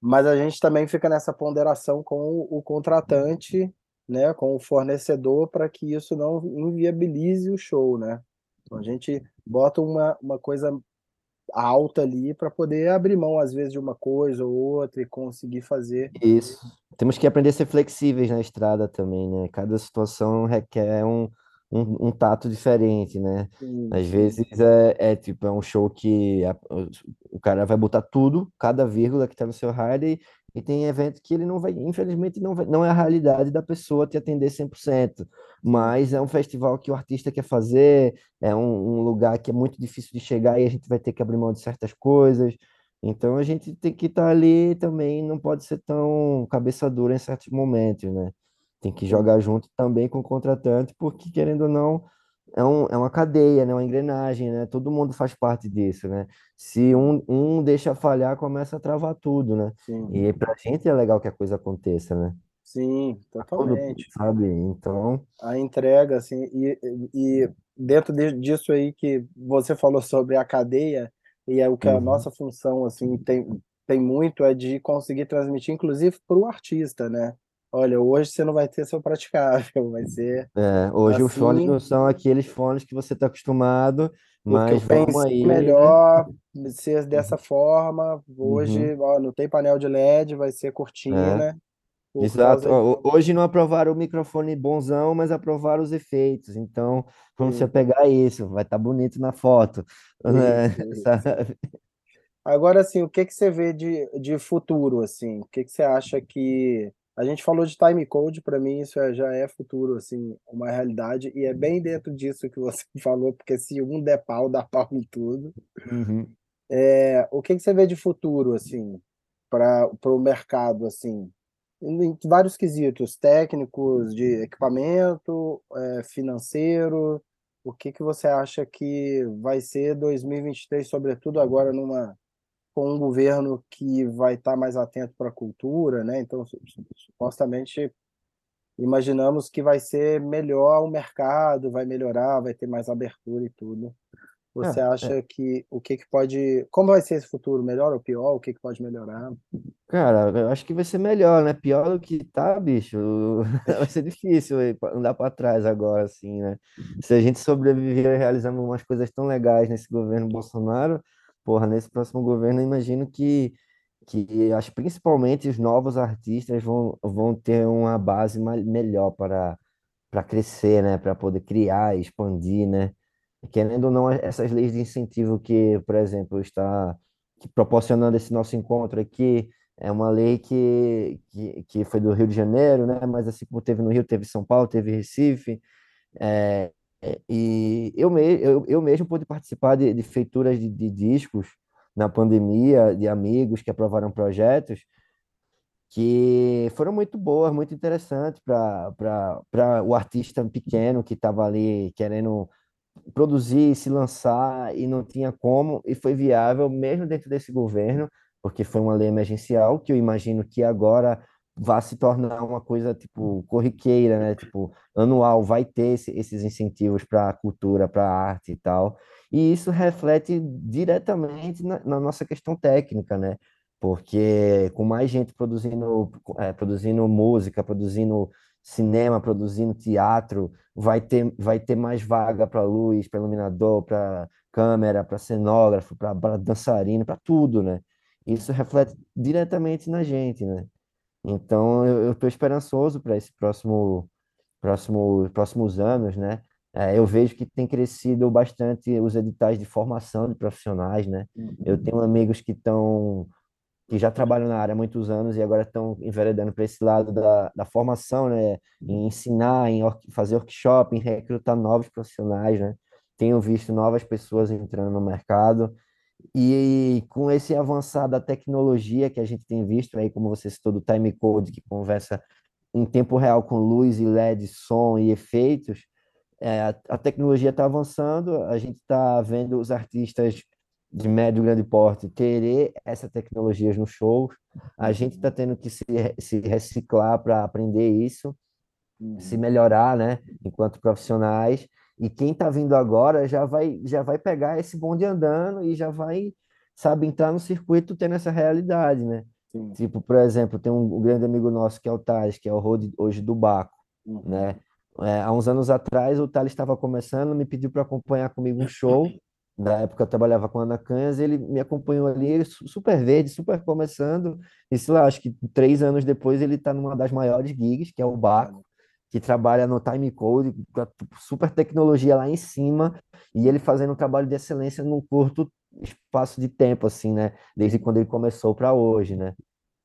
mas 0.00 0.26
a 0.26 0.36
gente 0.36 0.58
também 0.58 0.88
fica 0.88 1.08
nessa 1.08 1.32
ponderação 1.32 2.02
com 2.02 2.16
o, 2.18 2.58
o 2.58 2.62
contratante, 2.62 3.72
né, 4.08 4.34
com 4.34 4.56
o 4.56 4.58
fornecedor, 4.58 5.48
para 5.48 5.68
que 5.68 5.94
isso 5.94 6.16
não 6.16 6.44
inviabilize 6.44 7.48
o 7.50 7.56
show, 7.56 7.96
né? 7.96 8.20
Então 8.62 8.78
a 8.78 8.82
gente 8.82 9.22
bota 9.46 9.80
uma, 9.80 10.18
uma 10.20 10.38
coisa 10.38 10.76
alta 11.52 12.02
ali 12.02 12.34
para 12.34 12.50
poder 12.50 12.88
abrir 12.90 13.16
mão, 13.16 13.38
às 13.38 13.52
vezes, 13.52 13.72
de 13.72 13.78
uma 13.78 13.94
coisa 13.94 14.44
ou 14.44 14.52
outra 14.52 15.02
e 15.02 15.06
conseguir 15.06 15.62
fazer. 15.62 16.10
Isso. 16.22 16.58
Temos 16.96 17.16
que 17.16 17.26
aprender 17.26 17.50
a 17.50 17.52
ser 17.52 17.66
flexíveis 17.66 18.30
na 18.30 18.40
estrada 18.40 18.86
também, 18.88 19.28
né? 19.30 19.48
Cada 19.52 19.78
situação 19.78 20.44
requer 20.44 21.04
um, 21.04 21.28
um, 21.70 22.08
um 22.08 22.10
tato 22.10 22.48
diferente, 22.48 23.18
né? 23.18 23.48
Sim, 23.58 23.88
Às 23.92 24.06
vezes 24.06 24.60
é, 24.60 24.96
é 24.98 25.16
tipo, 25.16 25.46
é 25.46 25.52
um 25.52 25.62
show 25.62 25.88
que 25.88 26.44
a- 26.44 26.56
o 27.30 27.38
cara 27.40 27.64
vai 27.64 27.76
botar 27.76 28.02
tudo, 28.02 28.52
cada 28.58 28.86
vírgula 28.86 29.28
que 29.28 29.36
tá 29.36 29.46
no 29.46 29.52
seu 29.52 29.70
rider, 29.70 30.18
e, 30.54 30.62
tem 30.62 30.84
evento 30.84 31.20
que 31.22 31.34
ele 31.34 31.44
não 31.46 31.58
vai, 31.58 31.72
infelizmente, 31.72 32.40
não 32.40 32.54
vai, 32.54 32.66
não 32.66 32.84
é 32.84 32.90
a 32.90 32.92
realidade 32.92 33.50
da 33.50 33.62
pessoa 33.62 34.06
te 34.06 34.16
atender 34.16 34.50
100%, 34.50 35.18
sim, 35.18 35.28
mas 35.62 36.12
é 36.12 36.20
um 36.20 36.28
festival 36.28 36.78
que 36.78 36.90
o 36.90 36.94
artista 36.94 37.30
quer 37.30 37.44
fazer, 37.44 38.14
é 38.40 38.54
um, 38.54 38.98
um 38.98 39.02
lugar 39.02 39.38
que 39.38 39.50
é 39.50 39.54
muito 39.54 39.80
difícil 39.80 40.10
de 40.12 40.20
chegar 40.20 40.60
e 40.60 40.66
a 40.66 40.70
gente 40.70 40.88
vai 40.88 40.98
ter 40.98 41.12
que 41.12 41.22
abrir 41.22 41.36
mão 41.36 41.52
de 41.52 41.60
certas 41.60 41.92
coisas. 41.92 42.54
Então 43.02 43.36
a 43.36 43.42
gente 43.42 43.74
tem 43.76 43.92
que 43.94 44.06
estar 44.06 44.28
ali 44.28 44.74
também, 44.74 45.22
não 45.22 45.38
pode 45.38 45.64
ser 45.64 45.78
tão 45.86 46.46
cabeça 46.50 46.90
dura 46.90 47.14
em 47.14 47.18
certos 47.18 47.48
momentos, 47.48 48.12
né? 48.12 48.30
Tem 48.80 48.92
que 48.92 49.06
jogar 49.06 49.40
junto 49.40 49.68
também 49.76 50.08
com 50.08 50.20
o 50.20 50.22
contratante, 50.22 50.94
porque 50.98 51.30
querendo 51.30 51.62
ou 51.62 51.68
não, 51.68 52.04
é, 52.56 52.64
um, 52.64 52.86
é 52.86 52.96
uma 52.96 53.10
cadeia, 53.10 53.64
né? 53.66 53.74
Uma 53.74 53.84
engrenagem, 53.84 54.50
né? 54.52 54.66
Todo 54.66 54.90
mundo 54.90 55.12
faz 55.12 55.34
parte 55.34 55.68
disso, 55.68 56.08
né? 56.08 56.26
Se 56.56 56.94
um, 56.94 57.22
um 57.28 57.62
deixa 57.62 57.94
falhar, 57.94 58.36
começa 58.36 58.76
a 58.76 58.80
travar 58.80 59.14
tudo, 59.16 59.56
né? 59.56 59.72
sim, 59.76 60.12
E 60.12 60.32
pra 60.32 60.54
gente 60.56 60.88
é 60.88 60.92
legal 60.94 61.20
que 61.20 61.28
a 61.28 61.32
coisa 61.32 61.56
aconteça, 61.56 62.14
né? 62.14 62.34
sim, 62.62 63.20
Todo, 63.54 63.76
totalmente. 63.76 64.12
sabe? 64.16 64.44
Então, 64.46 65.24
A 65.42 65.58
entrega, 65.58 66.16
assim, 66.18 66.44
e, 66.52 66.78
e 67.14 67.50
dentro 67.76 68.12
de- 68.14 68.32
disso 68.32 68.72
aí 68.72 68.92
que 68.92 69.24
você 69.36 69.74
falou 69.74 70.02
sobre 70.02 70.36
a 70.36 70.44
cadeia, 70.44 71.12
e 71.48 71.60
é 71.60 71.68
o 71.68 71.78
que 71.78 71.88
a 71.88 71.98
uhum. 71.98 72.00
nossa 72.00 72.30
função, 72.30 72.84
assim, 72.84 73.16
tem, 73.18 73.46
tem 73.86 74.00
muito 74.00 74.44
é 74.44 74.52
de 74.54 74.78
conseguir 74.80 75.26
transmitir, 75.26 75.74
inclusive 75.74 76.18
para 76.26 76.36
o 76.36 76.46
artista, 76.46 77.08
né? 77.08 77.36
Olha, 77.72 78.00
hoje 78.00 78.30
você 78.30 78.44
não 78.44 78.52
vai 78.52 78.66
ter 78.68 78.84
seu 78.84 79.00
praticável, 79.00 79.90
vai 79.90 80.04
ser 80.06 80.50
É, 80.56 80.90
hoje 80.92 81.22
os 81.22 81.32
fones 81.32 81.62
assim, 81.62 81.70
não 81.70 81.80
são 81.80 82.06
aqueles 82.06 82.46
fones 82.46 82.84
que 82.84 82.94
você 82.94 83.14
está 83.14 83.26
acostumado, 83.26 84.10
mas 84.44 84.82
vamos 84.82 85.24
aí, 85.24 85.46
né? 85.46 85.54
melhor 85.60 86.28
ser 86.70 87.06
dessa 87.06 87.36
forma. 87.36 88.22
Uhum. 88.28 88.54
Hoje, 88.54 88.96
ó, 88.98 89.20
não 89.20 89.32
tem 89.32 89.48
painel 89.48 89.78
de 89.78 89.86
LED, 89.86 90.34
vai 90.34 90.50
ser 90.50 90.68
É. 90.68 90.72
cortina, 90.72 91.56
por 92.12 92.24
Exato. 92.24 92.68
causa. 92.68 93.00
Hoje 93.04 93.32
não 93.32 93.42
aprovaram 93.42 93.92
o 93.92 93.96
microfone 93.96 94.56
bonzão, 94.56 95.14
mas 95.14 95.30
aprovaram 95.30 95.82
os 95.82 95.92
efeitos. 95.92 96.56
Então, 96.56 97.04
vamos 97.38 97.54
se 97.54 97.62
apegar 97.62 98.00
a 98.00 98.08
isso. 98.08 98.48
Vai 98.48 98.64
estar 98.64 98.78
bonito 98.78 99.20
na 99.20 99.32
foto, 99.32 99.84
né? 100.24 100.66
isso? 100.90 101.04
Agora, 102.44 102.80
assim, 102.80 103.02
o 103.02 103.08
que 103.08 103.24
que 103.24 103.34
você 103.34 103.50
vê 103.50 103.72
de, 103.72 104.06
de 104.18 104.38
futuro, 104.38 105.02
assim? 105.02 105.40
O 105.40 105.46
que 105.52 105.62
que 105.62 105.70
você 105.70 105.82
acha 105.82 106.20
que... 106.20 106.90
A 107.20 107.24
gente 107.24 107.44
falou 107.44 107.66
de 107.66 107.76
time 107.76 108.06
code, 108.06 108.40
para 108.40 108.58
mim 108.58 108.80
isso 108.80 108.98
é- 108.98 109.12
já 109.12 109.30
é 109.34 109.46
futuro, 109.46 109.96
assim, 109.96 110.34
uma 110.48 110.70
realidade, 110.70 111.30
e 111.34 111.44
é 111.44 111.52
bem 111.52 111.82
dentro 111.82 112.14
disso 112.16 112.48
que 112.48 112.58
você 112.58 112.82
falou, 113.06 113.34
porque 113.34 113.58
se 113.58 113.82
um 113.82 114.00
der 114.02 114.24
pau, 114.24 114.48
dá 114.48 114.62
pau 114.62 114.88
em 114.92 115.02
tudo. 115.02 115.52
Uhum. 115.92 116.26
É, 116.70 117.28
o 117.30 117.42
que 117.42 117.54
que 117.54 117.60
você 117.60 117.74
vê 117.74 117.86
de 117.86 117.94
futuro, 117.94 118.54
assim, 118.54 118.98
para 119.50 119.90
o 120.06 120.18
mercado, 120.18 120.86
assim? 120.86 121.30
em 121.82 122.16
vários 122.24 122.56
quesitos, 122.56 123.16
técnicos, 123.16 124.14
de 124.14 124.42
equipamento, 124.42 125.62
eh, 125.74 126.02
financeiro. 126.04 127.22
O 127.64 127.72
que 127.72 127.92
que 127.92 128.02
você 128.02 128.26
acha 128.28 128.64
que 128.66 129.24
vai 129.40 129.60
ser 129.60 129.94
2023, 129.94 130.88
sobretudo 130.88 131.40
agora 131.40 131.72
numa 131.72 132.18
com 132.74 132.92
um 132.94 132.98
governo 132.98 133.64
que 133.70 134.04
vai 134.06 134.34
estar 134.34 134.56
mais 134.56 134.76
atento 134.76 135.14
para 135.16 135.28
a 135.28 135.32
cultura, 135.32 136.04
né? 136.04 136.20
Então, 136.20 136.44
su- 136.46 136.60
su- 136.66 136.84
supostamente 136.96 137.92
imaginamos 138.78 139.50
que 139.50 139.62
vai 139.62 139.80
ser 139.80 140.20
melhor 140.20 140.82
o 140.84 140.90
mercado, 140.90 141.70
vai 141.70 141.84
melhorar, 141.86 142.40
vai 142.40 142.54
ter 142.54 142.66
mais 142.66 142.88
abertura 142.88 143.44
e 143.44 143.50
tudo. 143.50 143.94
Você 144.54 144.80
Ah, 144.80 144.84
é, 145.02 145.14
acha 145.14 145.22
que 145.22 145.66
o 145.70 145.80
que 145.80 145.96
que 145.98 146.08
pode, 146.10 146.66
como 146.70 146.88
vai 146.90 147.02
ser 147.02 147.16
esse 147.16 147.28
futuro? 147.28 147.62
Melhor 147.62 147.92
ou 147.94 148.00
pior? 148.00 148.34
O 148.34 148.40
que 148.40 148.54
que 148.54 148.60
pode 148.60 148.82
melhorar? 148.82 149.32
cara, 149.88 150.30
eu 150.38 150.48
acho 150.48 150.64
que 150.64 150.74
vai 150.74 150.84
ser 150.84 150.98
melhor, 150.98 151.42
né? 151.44 151.52
Pior 151.54 151.90
do 151.90 152.00
que 152.00 152.24
tá, 152.24 152.58
bicho. 152.60 152.96
Vai 153.66 153.86
ser 153.88 154.02
difícil 154.02 154.58
andar 154.94 155.14
para 155.14 155.30
trás 155.30 155.64
agora, 155.66 156.04
assim, 156.04 156.40
né? 156.40 156.56
Se 157.00 157.14
a 157.14 157.20
gente 157.20 157.38
sobreviver 157.38 158.18
realizando 158.18 158.62
umas 158.62 158.82
coisas 158.82 159.10
tão 159.10 159.26
legais 159.26 159.68
nesse 159.68 159.88
governo 159.90 160.28
Bolsonaro, 160.28 161.02
porra, 161.44 161.66
nesse 161.66 161.90
próximo 161.90 162.22
governo, 162.22 162.60
eu 162.60 162.64
imagino 162.64 163.06
que, 163.10 163.52
que 164.06 164.52
acho 164.52 164.72
principalmente 164.74 165.48
os 165.48 165.58
novos 165.58 165.96
artistas 165.96 166.62
vão, 166.62 166.98
vão 167.02 167.34
ter 167.34 167.66
uma 167.66 167.98
base 167.98 168.40
melhor 168.40 169.10
para, 169.12 169.58
para 170.10 170.22
crescer, 170.22 170.82
né? 170.82 170.98
Para 170.98 171.14
poder 171.14 171.40
criar 171.40 171.96
expandir, 171.96 172.68
né? 172.68 172.92
Querendo 173.52 173.84
ou 173.86 173.90
não, 173.90 174.10
essas 174.10 174.50
leis 174.52 174.72
de 174.72 174.80
incentivo 174.80 175.38
que, 175.38 175.80
por 175.86 175.94
exemplo, 175.96 176.40
está 176.40 176.96
proporcionando 177.54 178.16
esse 178.16 178.32
nosso 178.32 178.54
encontro 178.56 179.00
aqui, 179.00 179.48
é 179.78 179.90
uma 179.90 180.10
lei 180.10 180.38
que, 180.38 181.20
que, 181.30 181.64
que 181.64 181.84
foi 181.84 182.00
do 182.00 182.12
Rio 182.12 182.26
de 182.26 182.34
Janeiro, 182.34 182.86
né? 182.86 183.06
Mas 183.06 183.26
assim 183.28 183.46
como 183.46 183.62
teve 183.62 183.82
no 183.82 183.90
Rio, 183.90 184.04
teve 184.04 184.26
São 184.26 184.44
Paulo, 184.44 184.68
teve 184.68 184.90
Recife, 184.90 185.60
é, 186.20 186.70
e 187.28 187.92
eu, 187.96 188.10
me, 188.10 188.22
eu, 188.42 188.64
eu 188.68 188.82
mesmo 188.82 189.06
pude 189.06 189.24
participar 189.24 189.76
de, 189.76 189.94
de 189.94 190.02
feituras 190.02 190.58
de, 190.58 190.68
de 190.68 190.90
discos 190.90 191.48
na 191.96 192.08
pandemia, 192.08 192.94
de 192.94 193.08
amigos 193.08 193.62
que 193.62 193.70
aprovaram 193.70 194.10
projetos 194.10 194.80
que 195.90 196.70
foram 196.76 196.92
muito 196.92 197.18
boas, 197.18 197.52
muito 197.52 197.74
interessantes 197.74 198.40
para 198.44 199.82
o 199.84 199.94
artista 199.94 200.44
pequeno 200.48 201.02
que 201.02 201.14
estava 201.14 201.44
ali 201.44 201.92
querendo 201.96 202.48
produzir, 203.12 203.74
se 203.74 203.90
lançar 203.90 204.76
e 204.76 204.86
não 204.86 205.04
tinha 205.04 205.32
como, 205.32 205.82
e 205.84 205.94
foi 205.94 206.14
viável 206.14 206.68
mesmo 206.70 207.06
dentro 207.06 207.28
desse 207.28 207.50
governo, 207.52 208.08
porque 208.42 208.62
foi 208.62 208.80
uma 208.80 208.94
lei 208.94 209.08
emergencial, 209.08 209.80
que 209.80 209.92
eu 209.92 209.96
imagino 209.96 210.44
que 210.44 210.62
agora 210.62 211.22
vai 211.56 211.80
se 211.82 211.96
tornar 211.96 212.42
uma 212.42 212.60
coisa 212.60 212.94
tipo 212.94 213.42
corriqueira, 213.44 214.18
né? 214.18 214.34
Tipo, 214.34 214.72
anual, 214.96 215.42
vai 215.42 215.64
ter 215.64 215.94
esse- 215.94 216.10
esses 216.12 216.42
incentivos 216.44 217.04
para 217.04 217.28
a 217.30 217.32
cultura, 217.34 217.88
para 217.88 218.02
a 218.04 218.12
arte 218.30 218.52
e 218.52 218.56
tal. 218.56 218.96
E 219.30 219.52
isso 219.52 219.70
reflete 219.70 220.40
diretamente 220.40 221.62
na, 221.62 221.80
na 221.84 222.00
nossa 222.00 222.24
questão 222.24 222.56
técnica, 222.56 223.16
né? 223.18 223.36
Porque 223.80 224.70
com 224.74 224.84
mais 224.84 225.10
gente 225.10 225.32
produzindo, 225.34 226.10
eh, 226.38 226.52
produzindo 226.52 227.06
música, 227.08 227.62
produzindo 227.64 228.30
cinema, 228.62 229.20
produzindo 229.20 229.72
teatro, 229.74 230.52
vai 230.74 231.00
ter, 231.00 231.32
vai 231.38 231.58
ter 231.58 231.76
mais 231.76 232.02
vaga 232.02 232.46
para 232.46 232.62
luz, 232.62 233.08
para 233.08 233.18
iluminador, 233.20 233.82
para 233.84 234.28
câmera, 234.52 235.02
para 235.04 235.16
cenógrafo, 235.18 235.96
para 235.96 236.36
dançarino, 236.36 237.04
para 237.06 237.16
tudo, 237.24 237.62
né? 237.62 237.80
Isso 238.26 238.52
reflete 238.52 238.94
diretamente 239.16 239.88
na 239.90 240.02
gente, 240.02 240.44
né? 240.44 240.66
Então 241.24 241.86
eu 241.86 242.12
estou 242.12 242.28
esperançoso 242.28 243.00
para 243.00 243.16
esse 243.16 243.32
próximo, 243.34 244.08
próximo, 244.60 245.28
próximos 245.30 245.78
anos, 245.78 246.16
né? 246.16 246.42
É, 246.72 246.96
eu 246.96 247.04
vejo 247.04 247.34
que 247.34 247.44
tem 247.44 247.66
crescido 247.66 248.30
bastante 248.30 248.98
os 249.00 249.16
editais 249.16 249.58
de 249.58 249.64
formação 249.64 250.28
de 250.28 250.34
profissionais, 250.36 251.06
né? 251.06 251.26
Eu 251.64 251.82
tenho 251.82 252.00
amigos 252.00 252.40
que 252.40 252.52
estão 252.52 253.28
que 253.88 253.98
já 253.98 254.08
trabalham 254.08 254.46
na 254.46 254.56
área 254.56 254.72
há 254.72 254.76
muitos 254.76 255.10
anos 255.10 255.36
e 255.36 255.42
agora 255.42 255.62
estão 255.62 255.96
enveredando 256.00 256.52
para 256.52 256.62
esse 256.62 256.82
lado 256.82 257.10
da, 257.12 257.50
da 257.56 257.64
formação, 257.64 258.28
né? 258.28 258.58
Em 258.80 259.08
ensinar, 259.08 259.68
em 259.68 259.82
fazer 260.12 260.36
workshop, 260.36 260.96
em 260.96 261.00
recrutar 261.00 261.56
novos 261.56 261.88
profissionais, 261.88 262.60
né? 262.60 262.76
Tenho 263.16 263.40
visto 263.40 263.72
novas 263.72 264.04
pessoas 264.04 264.50
entrando 264.50 264.92
no 264.92 265.00
mercado 265.00 265.74
e 266.34 267.04
com 267.08 267.30
esse 267.30 267.54
avançar 267.54 268.06
da 268.06 268.20
tecnologia 268.20 269.10
que 269.10 269.20
a 269.20 269.24
gente 269.24 269.44
tem 269.46 269.66
visto 269.66 269.98
aí, 269.98 270.10
como 270.10 270.28
você 270.28 270.48
citou 270.50 270.72
do 270.72 270.80
time 270.80 271.12
code 271.12 271.52
que 271.52 271.62
conversa 271.68 272.22
em 272.72 272.84
tempo 272.84 273.16
real 273.16 273.42
com 273.42 273.56
luz 273.56 273.98
e 273.98 274.04
LED, 274.04 274.46
som 274.46 274.98
e 274.98 275.10
efeitos, 275.10 275.84
é, 276.40 276.74
a, 276.88 276.96
tecnologia 276.96 277.50
está 277.50 277.66
avançando, 277.66 278.44
a 278.44 278.56
gente 278.56 278.78
está 278.78 279.20
vendo 279.20 279.58
os 279.58 279.70
artistas 279.70 280.42
de 280.92 281.08
médio 281.08 281.42
e 281.42 281.44
grande 281.44 281.62
porte 281.62 282.08
querer 282.08 282.72
essas 282.84 283.10
tecnologias 283.10 283.76
no 283.76 283.86
show. 283.86 284.30
A 284.78 284.90
gente 284.90 285.16
está 285.16 285.30
tendo 285.30 285.56
que 285.56 285.68
se, 285.68 285.84
se 286.18 286.40
reciclar 286.40 287.22
para 287.22 287.44
aprender 287.44 287.90
isso, 287.90 288.34
uhum. 288.98 289.20
se 289.20 289.36
melhorar, 289.36 289.96
né, 289.96 290.18
enquanto 290.44 290.80
profissionais. 290.80 291.68
E 292.00 292.08
quem 292.08 292.32
está 292.32 292.48
vindo 292.48 292.74
agora 292.74 293.28
já 293.28 293.44
vai 293.44 293.80
já 293.84 294.02
vai 294.02 294.18
pegar 294.18 294.58
esse 294.58 294.76
bonde 294.76 295.04
andando 295.04 295.62
e 295.62 295.74
já 295.74 295.90
vai, 295.90 296.32
sabe, 296.74 297.06
entrar 297.06 297.30
no 297.30 297.38
circuito 297.38 297.94
tendo 297.94 298.14
essa 298.14 298.30
realidade, 298.30 299.04
né? 299.04 299.24
Sim. 299.52 299.70
Tipo, 299.72 300.00
por 300.00 300.16
exemplo, 300.16 300.58
tem 300.58 300.72
um, 300.72 300.96
um, 300.96 301.00
grande 301.00 301.24
amigo 301.24 301.50
nosso 301.50 301.80
que 301.80 301.88
é 301.88 301.92
o 301.92 301.98
Thales, 301.98 302.38
que 302.38 302.48
é 302.48 302.52
o 302.52 302.58
road 302.58 302.90
hoje 302.96 303.20
do 303.20 303.34
Baco, 303.34 303.76
uhum. 304.06 304.22
né? 304.24 304.56
É, 305.00 305.22
há 305.22 305.30
uns 305.30 305.46
anos 305.46 305.70
atrás, 305.70 306.18
o 306.18 306.26
Thales 306.26 306.52
estava 306.52 306.76
começando, 306.76 307.34
me 307.34 307.44
pediu 307.44 307.70
para 307.70 307.82
acompanhar 307.82 308.30
comigo 308.30 308.62
um 308.62 308.68
show 308.68 309.06
na 309.60 309.80
época 309.80 310.02
eu 310.02 310.06
trabalhava 310.06 310.48
com 310.48 310.58
a 310.58 310.62
Ana 310.62 310.78
Canhas, 310.78 311.18
ele 311.18 311.36
me 311.36 311.60
acompanhou 311.60 312.06
ali, 312.06 312.42
super 312.44 313.04
verde, 313.04 313.28
super 313.28 313.60
começando, 313.62 314.38
e 314.70 314.78
sei 314.78 314.94
lá, 314.94 315.04
acho 315.04 315.20
que 315.20 315.36
três 315.52 315.82
anos 315.82 316.02
depois 316.02 316.40
ele 316.40 316.54
está 316.54 316.72
numa 316.72 316.96
das 316.96 317.12
maiores 317.12 317.50
gigs, 317.50 317.92
que 317.92 318.00
é 318.00 318.06
o 318.06 318.16
Baco, 318.16 318.64
que 319.10 319.20
trabalha 319.20 319.66
no 319.66 319.80
time 319.80 320.10
code, 320.10 320.54
super 321.18 321.50
tecnologia 321.50 322.16
lá 322.16 322.28
em 322.28 322.36
cima, 322.36 322.94
e 323.34 323.48
ele 323.48 323.58
fazendo 323.58 323.92
um 323.92 323.96
trabalho 323.96 324.26
de 324.26 324.34
excelência 324.34 324.84
num 324.84 325.00
curto 325.00 325.50
espaço 325.82 326.40
de 326.40 326.48
tempo, 326.48 326.86
assim, 326.86 327.12
né? 327.12 327.32
Desde 327.56 327.78
quando 327.78 327.98
ele 327.98 328.06
começou 328.06 328.54
para 328.54 328.72
hoje, 328.72 329.16
né? 329.16 329.34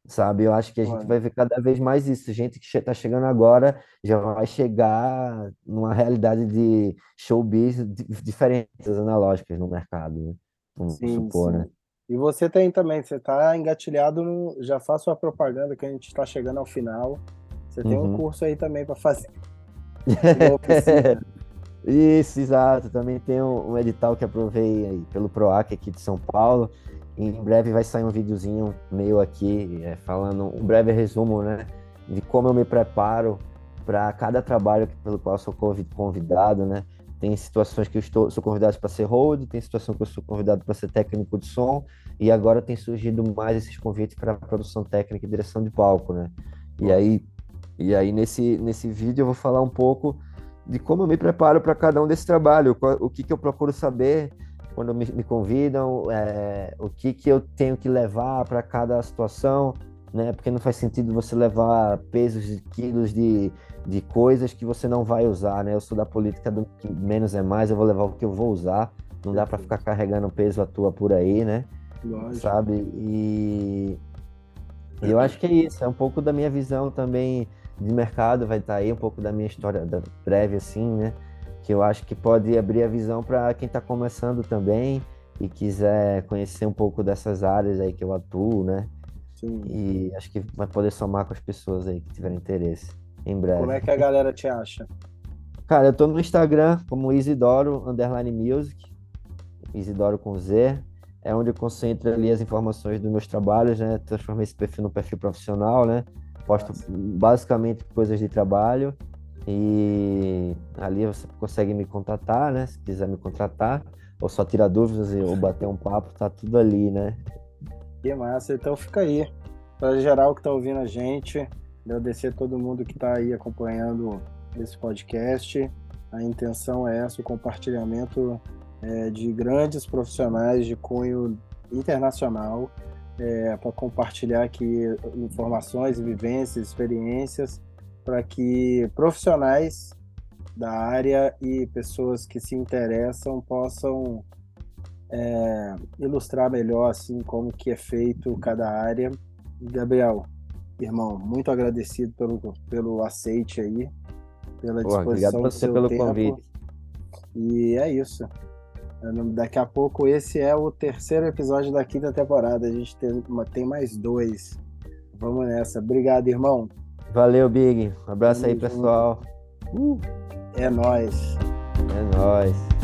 sabe? 0.08 0.44
Eu 0.44 0.54
acho 0.54 0.74
que 0.74 0.82
a 0.82 0.86
gente 0.86 1.06
vai 1.06 1.20
ver 1.20 1.32
cada 1.32 1.60
vez 1.60 1.80
mais 1.80 2.08
isso. 2.08 2.32
Gente 2.32 2.60
que 2.60 2.78
está 2.78 2.94
chegando 2.94 3.26
agora 3.26 3.82
já 4.04 4.18
vai 4.18 4.46
chegar 4.46 5.52
numa 5.66 5.94
realidade 5.94 6.46
de 6.46 6.96
showbiz 7.18 7.78
diferentes 8.24 8.88
analógicas 8.88 9.58
no 9.58 9.68
mercado, 9.68 10.20
né? 10.20 10.34
Vamos 10.76 10.98
sim, 10.98 11.16
supor, 11.16 11.52
sim. 11.52 11.58
né? 11.60 11.70
E 12.08 12.18
você 12.18 12.50
tem 12.50 12.70
também, 12.70 13.02
você 13.02 13.16
está 13.16 13.58
engatilhado 13.58 14.22
no. 14.22 14.56
Já 14.62 14.80
faço 14.80 15.10
a 15.10 15.16
propaganda 15.16 15.76
que 15.76 15.86
a 15.86 15.90
gente 15.90 16.08
está 16.08 16.26
chegando 16.26 16.60
ao 16.60 16.66
final. 16.66 17.20
Você 17.76 17.84
tem 17.84 17.98
uhum. 17.98 18.14
um 18.14 18.18
curso 18.18 18.46
aí 18.46 18.56
também 18.56 18.86
para 18.86 18.96
fazer. 18.96 19.30
Isso, 21.86 22.40
exato. 22.40 22.90
Também 22.90 23.20
tem 23.20 23.42
um, 23.42 23.72
um 23.72 23.78
edital 23.78 24.16
que 24.16 24.26
aprovei 24.26 24.88
aí 24.88 25.06
pelo 25.12 25.30
PROAC 25.30 25.74
aqui 25.74 25.92
de 25.92 26.02
São 26.02 26.18
Paulo 26.18 26.72
em 27.18 27.32
breve 27.32 27.72
vai 27.72 27.84
sair 27.84 28.04
um 28.04 28.10
videozinho 28.10 28.76
meu 28.92 29.22
aqui, 29.22 29.82
é, 29.84 29.96
falando 29.96 30.54
um 30.54 30.66
breve 30.66 30.92
resumo, 30.92 31.42
né? 31.42 31.66
De 32.08 32.22
como 32.22 32.50
eu 32.50 32.54
me 32.54 32.66
preparo 32.66 33.40
para 33.86 34.12
cada 34.14 34.42
trabalho 34.42 34.88
pelo 35.04 35.18
qual 35.18 35.38
sou 35.38 35.54
convidado, 35.96 36.66
né? 36.66 36.84
Tem 37.20 37.36
situações 37.38 37.88
que 37.88 37.98
eu 37.98 38.02
estou, 38.02 38.30
sou 38.30 38.44
convidado 38.44 38.78
para 38.78 38.90
ser 38.90 39.06
hold, 39.06 39.46
tem 39.48 39.62
situação 39.62 39.96
que 39.96 40.02
eu 40.02 40.06
sou 40.06 40.22
convidado 40.24 40.66
para 40.66 40.74
ser 40.74 40.92
técnico 40.92 41.38
de 41.38 41.46
som, 41.46 41.86
e 42.20 42.30
agora 42.30 42.62
tem 42.62 42.76
surgido 42.76 43.24
mais 43.34 43.56
esses 43.58 43.78
convites 43.78 44.16
para 44.16 44.36
produção 44.36 44.84
técnica 44.84 45.26
e 45.26 45.30
direção 45.30 45.64
de 45.64 45.70
palco, 45.70 46.12
né? 46.12 46.30
E 46.82 46.92
aí, 46.92 47.24
e 47.78 47.94
aí 47.96 48.12
nesse, 48.12 48.58
nesse 48.58 48.88
vídeo 48.88 49.22
eu 49.22 49.26
vou 49.26 49.36
falar 49.36 49.62
um 49.62 49.70
pouco 49.70 50.16
de 50.66 50.80
como 50.80 51.04
eu 51.04 51.08
me 51.08 51.18
preparo 51.18 51.62
para 51.62 51.76
cada 51.76 52.02
um 52.02 52.08
desse 52.08 52.26
trabalho, 52.26 52.76
o 53.00 53.10
que, 53.10 53.24
que 53.24 53.32
eu 53.32 53.38
procuro 53.38 53.72
saber 53.72 54.32
quando 54.74 54.94
me, 54.94 55.06
me 55.06 55.24
convidam, 55.24 56.12
é, 56.12 56.76
o 56.80 56.90
que, 56.90 57.14
que 57.14 57.30
eu 57.30 57.40
tenho 57.40 57.78
que 57.78 57.88
levar 57.88 58.44
para 58.46 58.62
cada 58.62 59.02
situação, 59.02 59.74
né? 60.14 60.34
Porque 60.34 60.52
não 60.52 60.60
faz 60.60 60.76
sentido 60.76 61.14
você 61.14 61.36
levar 61.36 61.98
pesos 62.12 62.44
de 62.44 62.62
quilos 62.62 63.14
de, 63.14 63.52
de 63.86 64.02
coisas 64.02 64.54
que 64.54 64.66
você 64.66 64.88
não 64.88 65.04
vai 65.04 65.26
usar, 65.26 65.64
né? 65.64 65.74
Eu 65.74 65.80
sou 65.80 65.98
da 65.98 66.06
política 66.06 66.52
do 66.52 66.66
que 66.78 66.92
menos 66.92 67.34
é 67.34 67.42
mais, 67.42 67.70
eu 67.70 67.78
vou 67.78 67.86
levar 67.86 68.04
o 68.04 68.12
que 68.12 68.26
eu 68.26 68.34
vou 68.34 68.52
usar. 68.52 68.92
Não 69.26 69.34
dá 69.34 69.48
para 69.48 69.58
ficar 69.58 69.78
carregando 69.78 70.30
peso 70.30 70.62
à 70.62 70.66
toa 70.66 70.92
por 70.92 71.14
aí, 71.14 71.46
né? 71.46 71.64
Lógico. 72.04 72.36
Sabe? 72.36 72.74
E 72.74 73.98
eu 75.02 75.20
acho 75.20 75.40
que 75.40 75.46
é 75.46 75.52
isso, 75.52 75.84
é 75.84 75.88
um 75.88 75.94
pouco 75.94 76.22
da 76.22 76.34
minha 76.34 76.50
visão 76.50 76.92
também 76.92 77.48
de 77.80 77.94
mercado, 77.94 78.48
vai 78.48 78.60
estar 78.60 78.76
tá 78.76 78.80
aí 78.80 78.92
um 78.92 78.96
pouco 78.96 79.22
da 79.22 79.32
minha 79.32 79.48
história 79.48 79.86
breve 80.24 80.56
assim, 80.56 80.88
né? 80.96 81.14
que 81.66 81.74
eu 81.74 81.82
acho 81.82 82.06
que 82.06 82.14
pode 82.14 82.56
abrir 82.56 82.84
a 82.84 82.88
visão 82.88 83.24
para 83.24 83.52
quem 83.56 83.66
está 83.66 83.82
começando 83.82 84.44
também 84.44 85.02
e 85.42 85.50
quiser 85.50 86.22
conhecer 86.28 86.68
um 86.68 86.72
pouco 86.72 87.04
dessas 87.04 87.44
áreas 87.44 87.80
aí 87.80 87.92
que 87.92 88.04
eu 88.04 88.14
atuo, 88.14 88.64
né? 88.64 88.88
Sim. 89.34 89.64
E 89.66 90.14
acho 90.16 90.32
que 90.32 90.42
vai 90.54 90.68
poder 90.68 90.92
somar 90.92 91.26
com 91.26 91.34
as 91.34 91.40
pessoas 91.40 91.88
aí 91.88 92.02
que 92.02 92.14
tiverem 92.14 92.38
interesse 92.38 92.92
em 93.26 93.36
breve. 93.36 93.62
Como 93.62 93.72
é 93.72 93.82
que 93.82 93.90
a 93.90 93.96
galera 93.96 94.32
te 94.32 94.48
acha? 94.48 94.88
Cara, 95.66 95.88
eu 95.88 95.94
tô 95.94 96.06
no 96.06 96.20
Instagram 96.20 96.80
como 96.88 97.12
Isidoro 97.12 97.90
Underline 97.90 98.32
Music, 98.32 98.86
Isidoro 99.74 100.20
com 100.20 100.38
Z, 100.38 100.78
é 101.24 101.36
onde 101.36 101.50
eu 101.50 101.56
concentro 101.56 102.14
ali 102.14 102.30
as 102.30 102.42
informações 102.42 103.00
dos 103.00 103.10
meus 103.10 103.26
trabalhos, 103.26 103.80
né? 103.80 104.00
Transformei 104.06 104.44
esse 104.44 104.54
perfil 104.54 104.84
no 104.84 104.92
perfil 104.92 105.18
profissional, 105.18 105.84
né? 105.84 106.06
Posto 106.45 106.73
basicamente 106.89 107.84
coisas 107.86 108.19
de 108.19 108.29
trabalho 108.29 108.93
e 109.47 110.55
ali 110.77 111.05
você 111.05 111.27
consegue 111.39 111.73
me 111.73 111.86
contatar, 111.86 112.51
né? 112.51 112.65
Se 112.65 112.79
quiser 112.79 113.08
me 113.08 113.17
contratar, 113.17 113.84
ou 114.21 114.29
só 114.29 114.43
tirar 114.43 114.67
dúvidas 114.67 115.13
ou 115.13 115.36
bater 115.36 115.67
um 115.67 115.75
papo, 115.75 116.13
tá 116.13 116.29
tudo 116.29 116.58
ali, 116.58 116.89
né? 116.89 117.15
Que 118.01 118.13
massa, 118.13 118.53
então 118.53 118.75
fica 118.75 119.01
aí. 119.01 119.27
Para 119.79 119.99
geral 119.99 120.34
que 120.34 120.41
tá 120.41 120.51
ouvindo 120.51 120.79
a 120.79 120.86
gente, 120.86 121.47
agradecer 121.86 122.27
a 122.27 122.31
todo 122.31 122.58
mundo 122.58 122.86
que 122.86 122.93
está 122.93 123.17
aí 123.17 123.34
acompanhando 123.34 124.21
esse 124.58 124.77
podcast. 124.77 125.69
A 126.12 126.23
intenção 126.23 126.88
é 126.88 126.99
essa, 126.99 127.21
o 127.21 127.23
compartilhamento 127.23 128.39
é, 128.81 129.10
de 129.10 129.31
grandes 129.34 129.86
profissionais 129.86 130.65
de 130.65 130.75
cunho 130.75 131.38
internacional 131.71 132.71
é, 133.19 133.56
para 133.58 133.71
compartilhar 133.71 134.43
aqui 134.43 134.84
informações, 135.15 135.99
vivências, 135.99 136.67
experiências 136.67 137.62
para 138.06 138.21
que 138.21 138.89
profissionais 138.95 139.89
da 140.56 140.71
área 140.71 141.36
e 141.41 141.65
pessoas 141.67 142.25
que 142.25 142.39
se 142.39 142.56
interessam 142.56 143.41
possam 143.41 144.23
é, 145.10 145.75
ilustrar 145.99 146.49
melhor 146.49 146.89
assim 146.89 147.21
como 147.21 147.51
que 147.51 147.71
é 147.71 147.75
feito 147.75 148.38
cada 148.38 148.69
área. 148.69 149.12
Gabriel, 149.60 150.25
irmão, 150.80 151.17
muito 151.17 151.49
agradecido 151.49 152.13
pelo, 152.13 152.54
pelo 152.69 153.04
aceite 153.04 153.60
aí, 153.60 153.89
pela 154.62 154.84
disposição 154.84 155.04
Pô, 155.04 155.10
obrigado 155.10 155.41
do 155.41 155.51
seu 155.51 155.73
pelo 155.73 155.89
tempo. 155.89 156.06
convite. 156.06 156.49
E 157.34 157.75
é 157.78 157.91
isso. 157.91 158.28
Daqui 159.34 159.60
a 159.60 159.65
pouco 159.65 160.08
esse 160.08 160.39
é 160.39 160.56
o 160.56 160.72
terceiro 160.72 161.26
episódio 161.26 161.72
da 161.72 161.84
quinta 161.84 162.12
temporada. 162.12 162.68
A 162.68 162.72
gente 162.72 162.96
tem, 162.98 163.24
tem 163.54 163.65
mais 163.65 163.96
dois. 163.96 164.58
Vamos 165.18 165.48
nessa. 165.48 165.80
Obrigado, 165.80 166.28
irmão. 166.28 166.70
Valeu, 167.13 167.48
Big. 167.50 167.94
Um 168.08 168.12
abraço 168.12 168.46
aí, 168.46 168.56
pessoal. 168.56 169.22
Uh. 169.74 170.00
É 170.58 170.70
nóis. 170.70 171.38
É 171.96 172.18
nóis. 172.18 172.75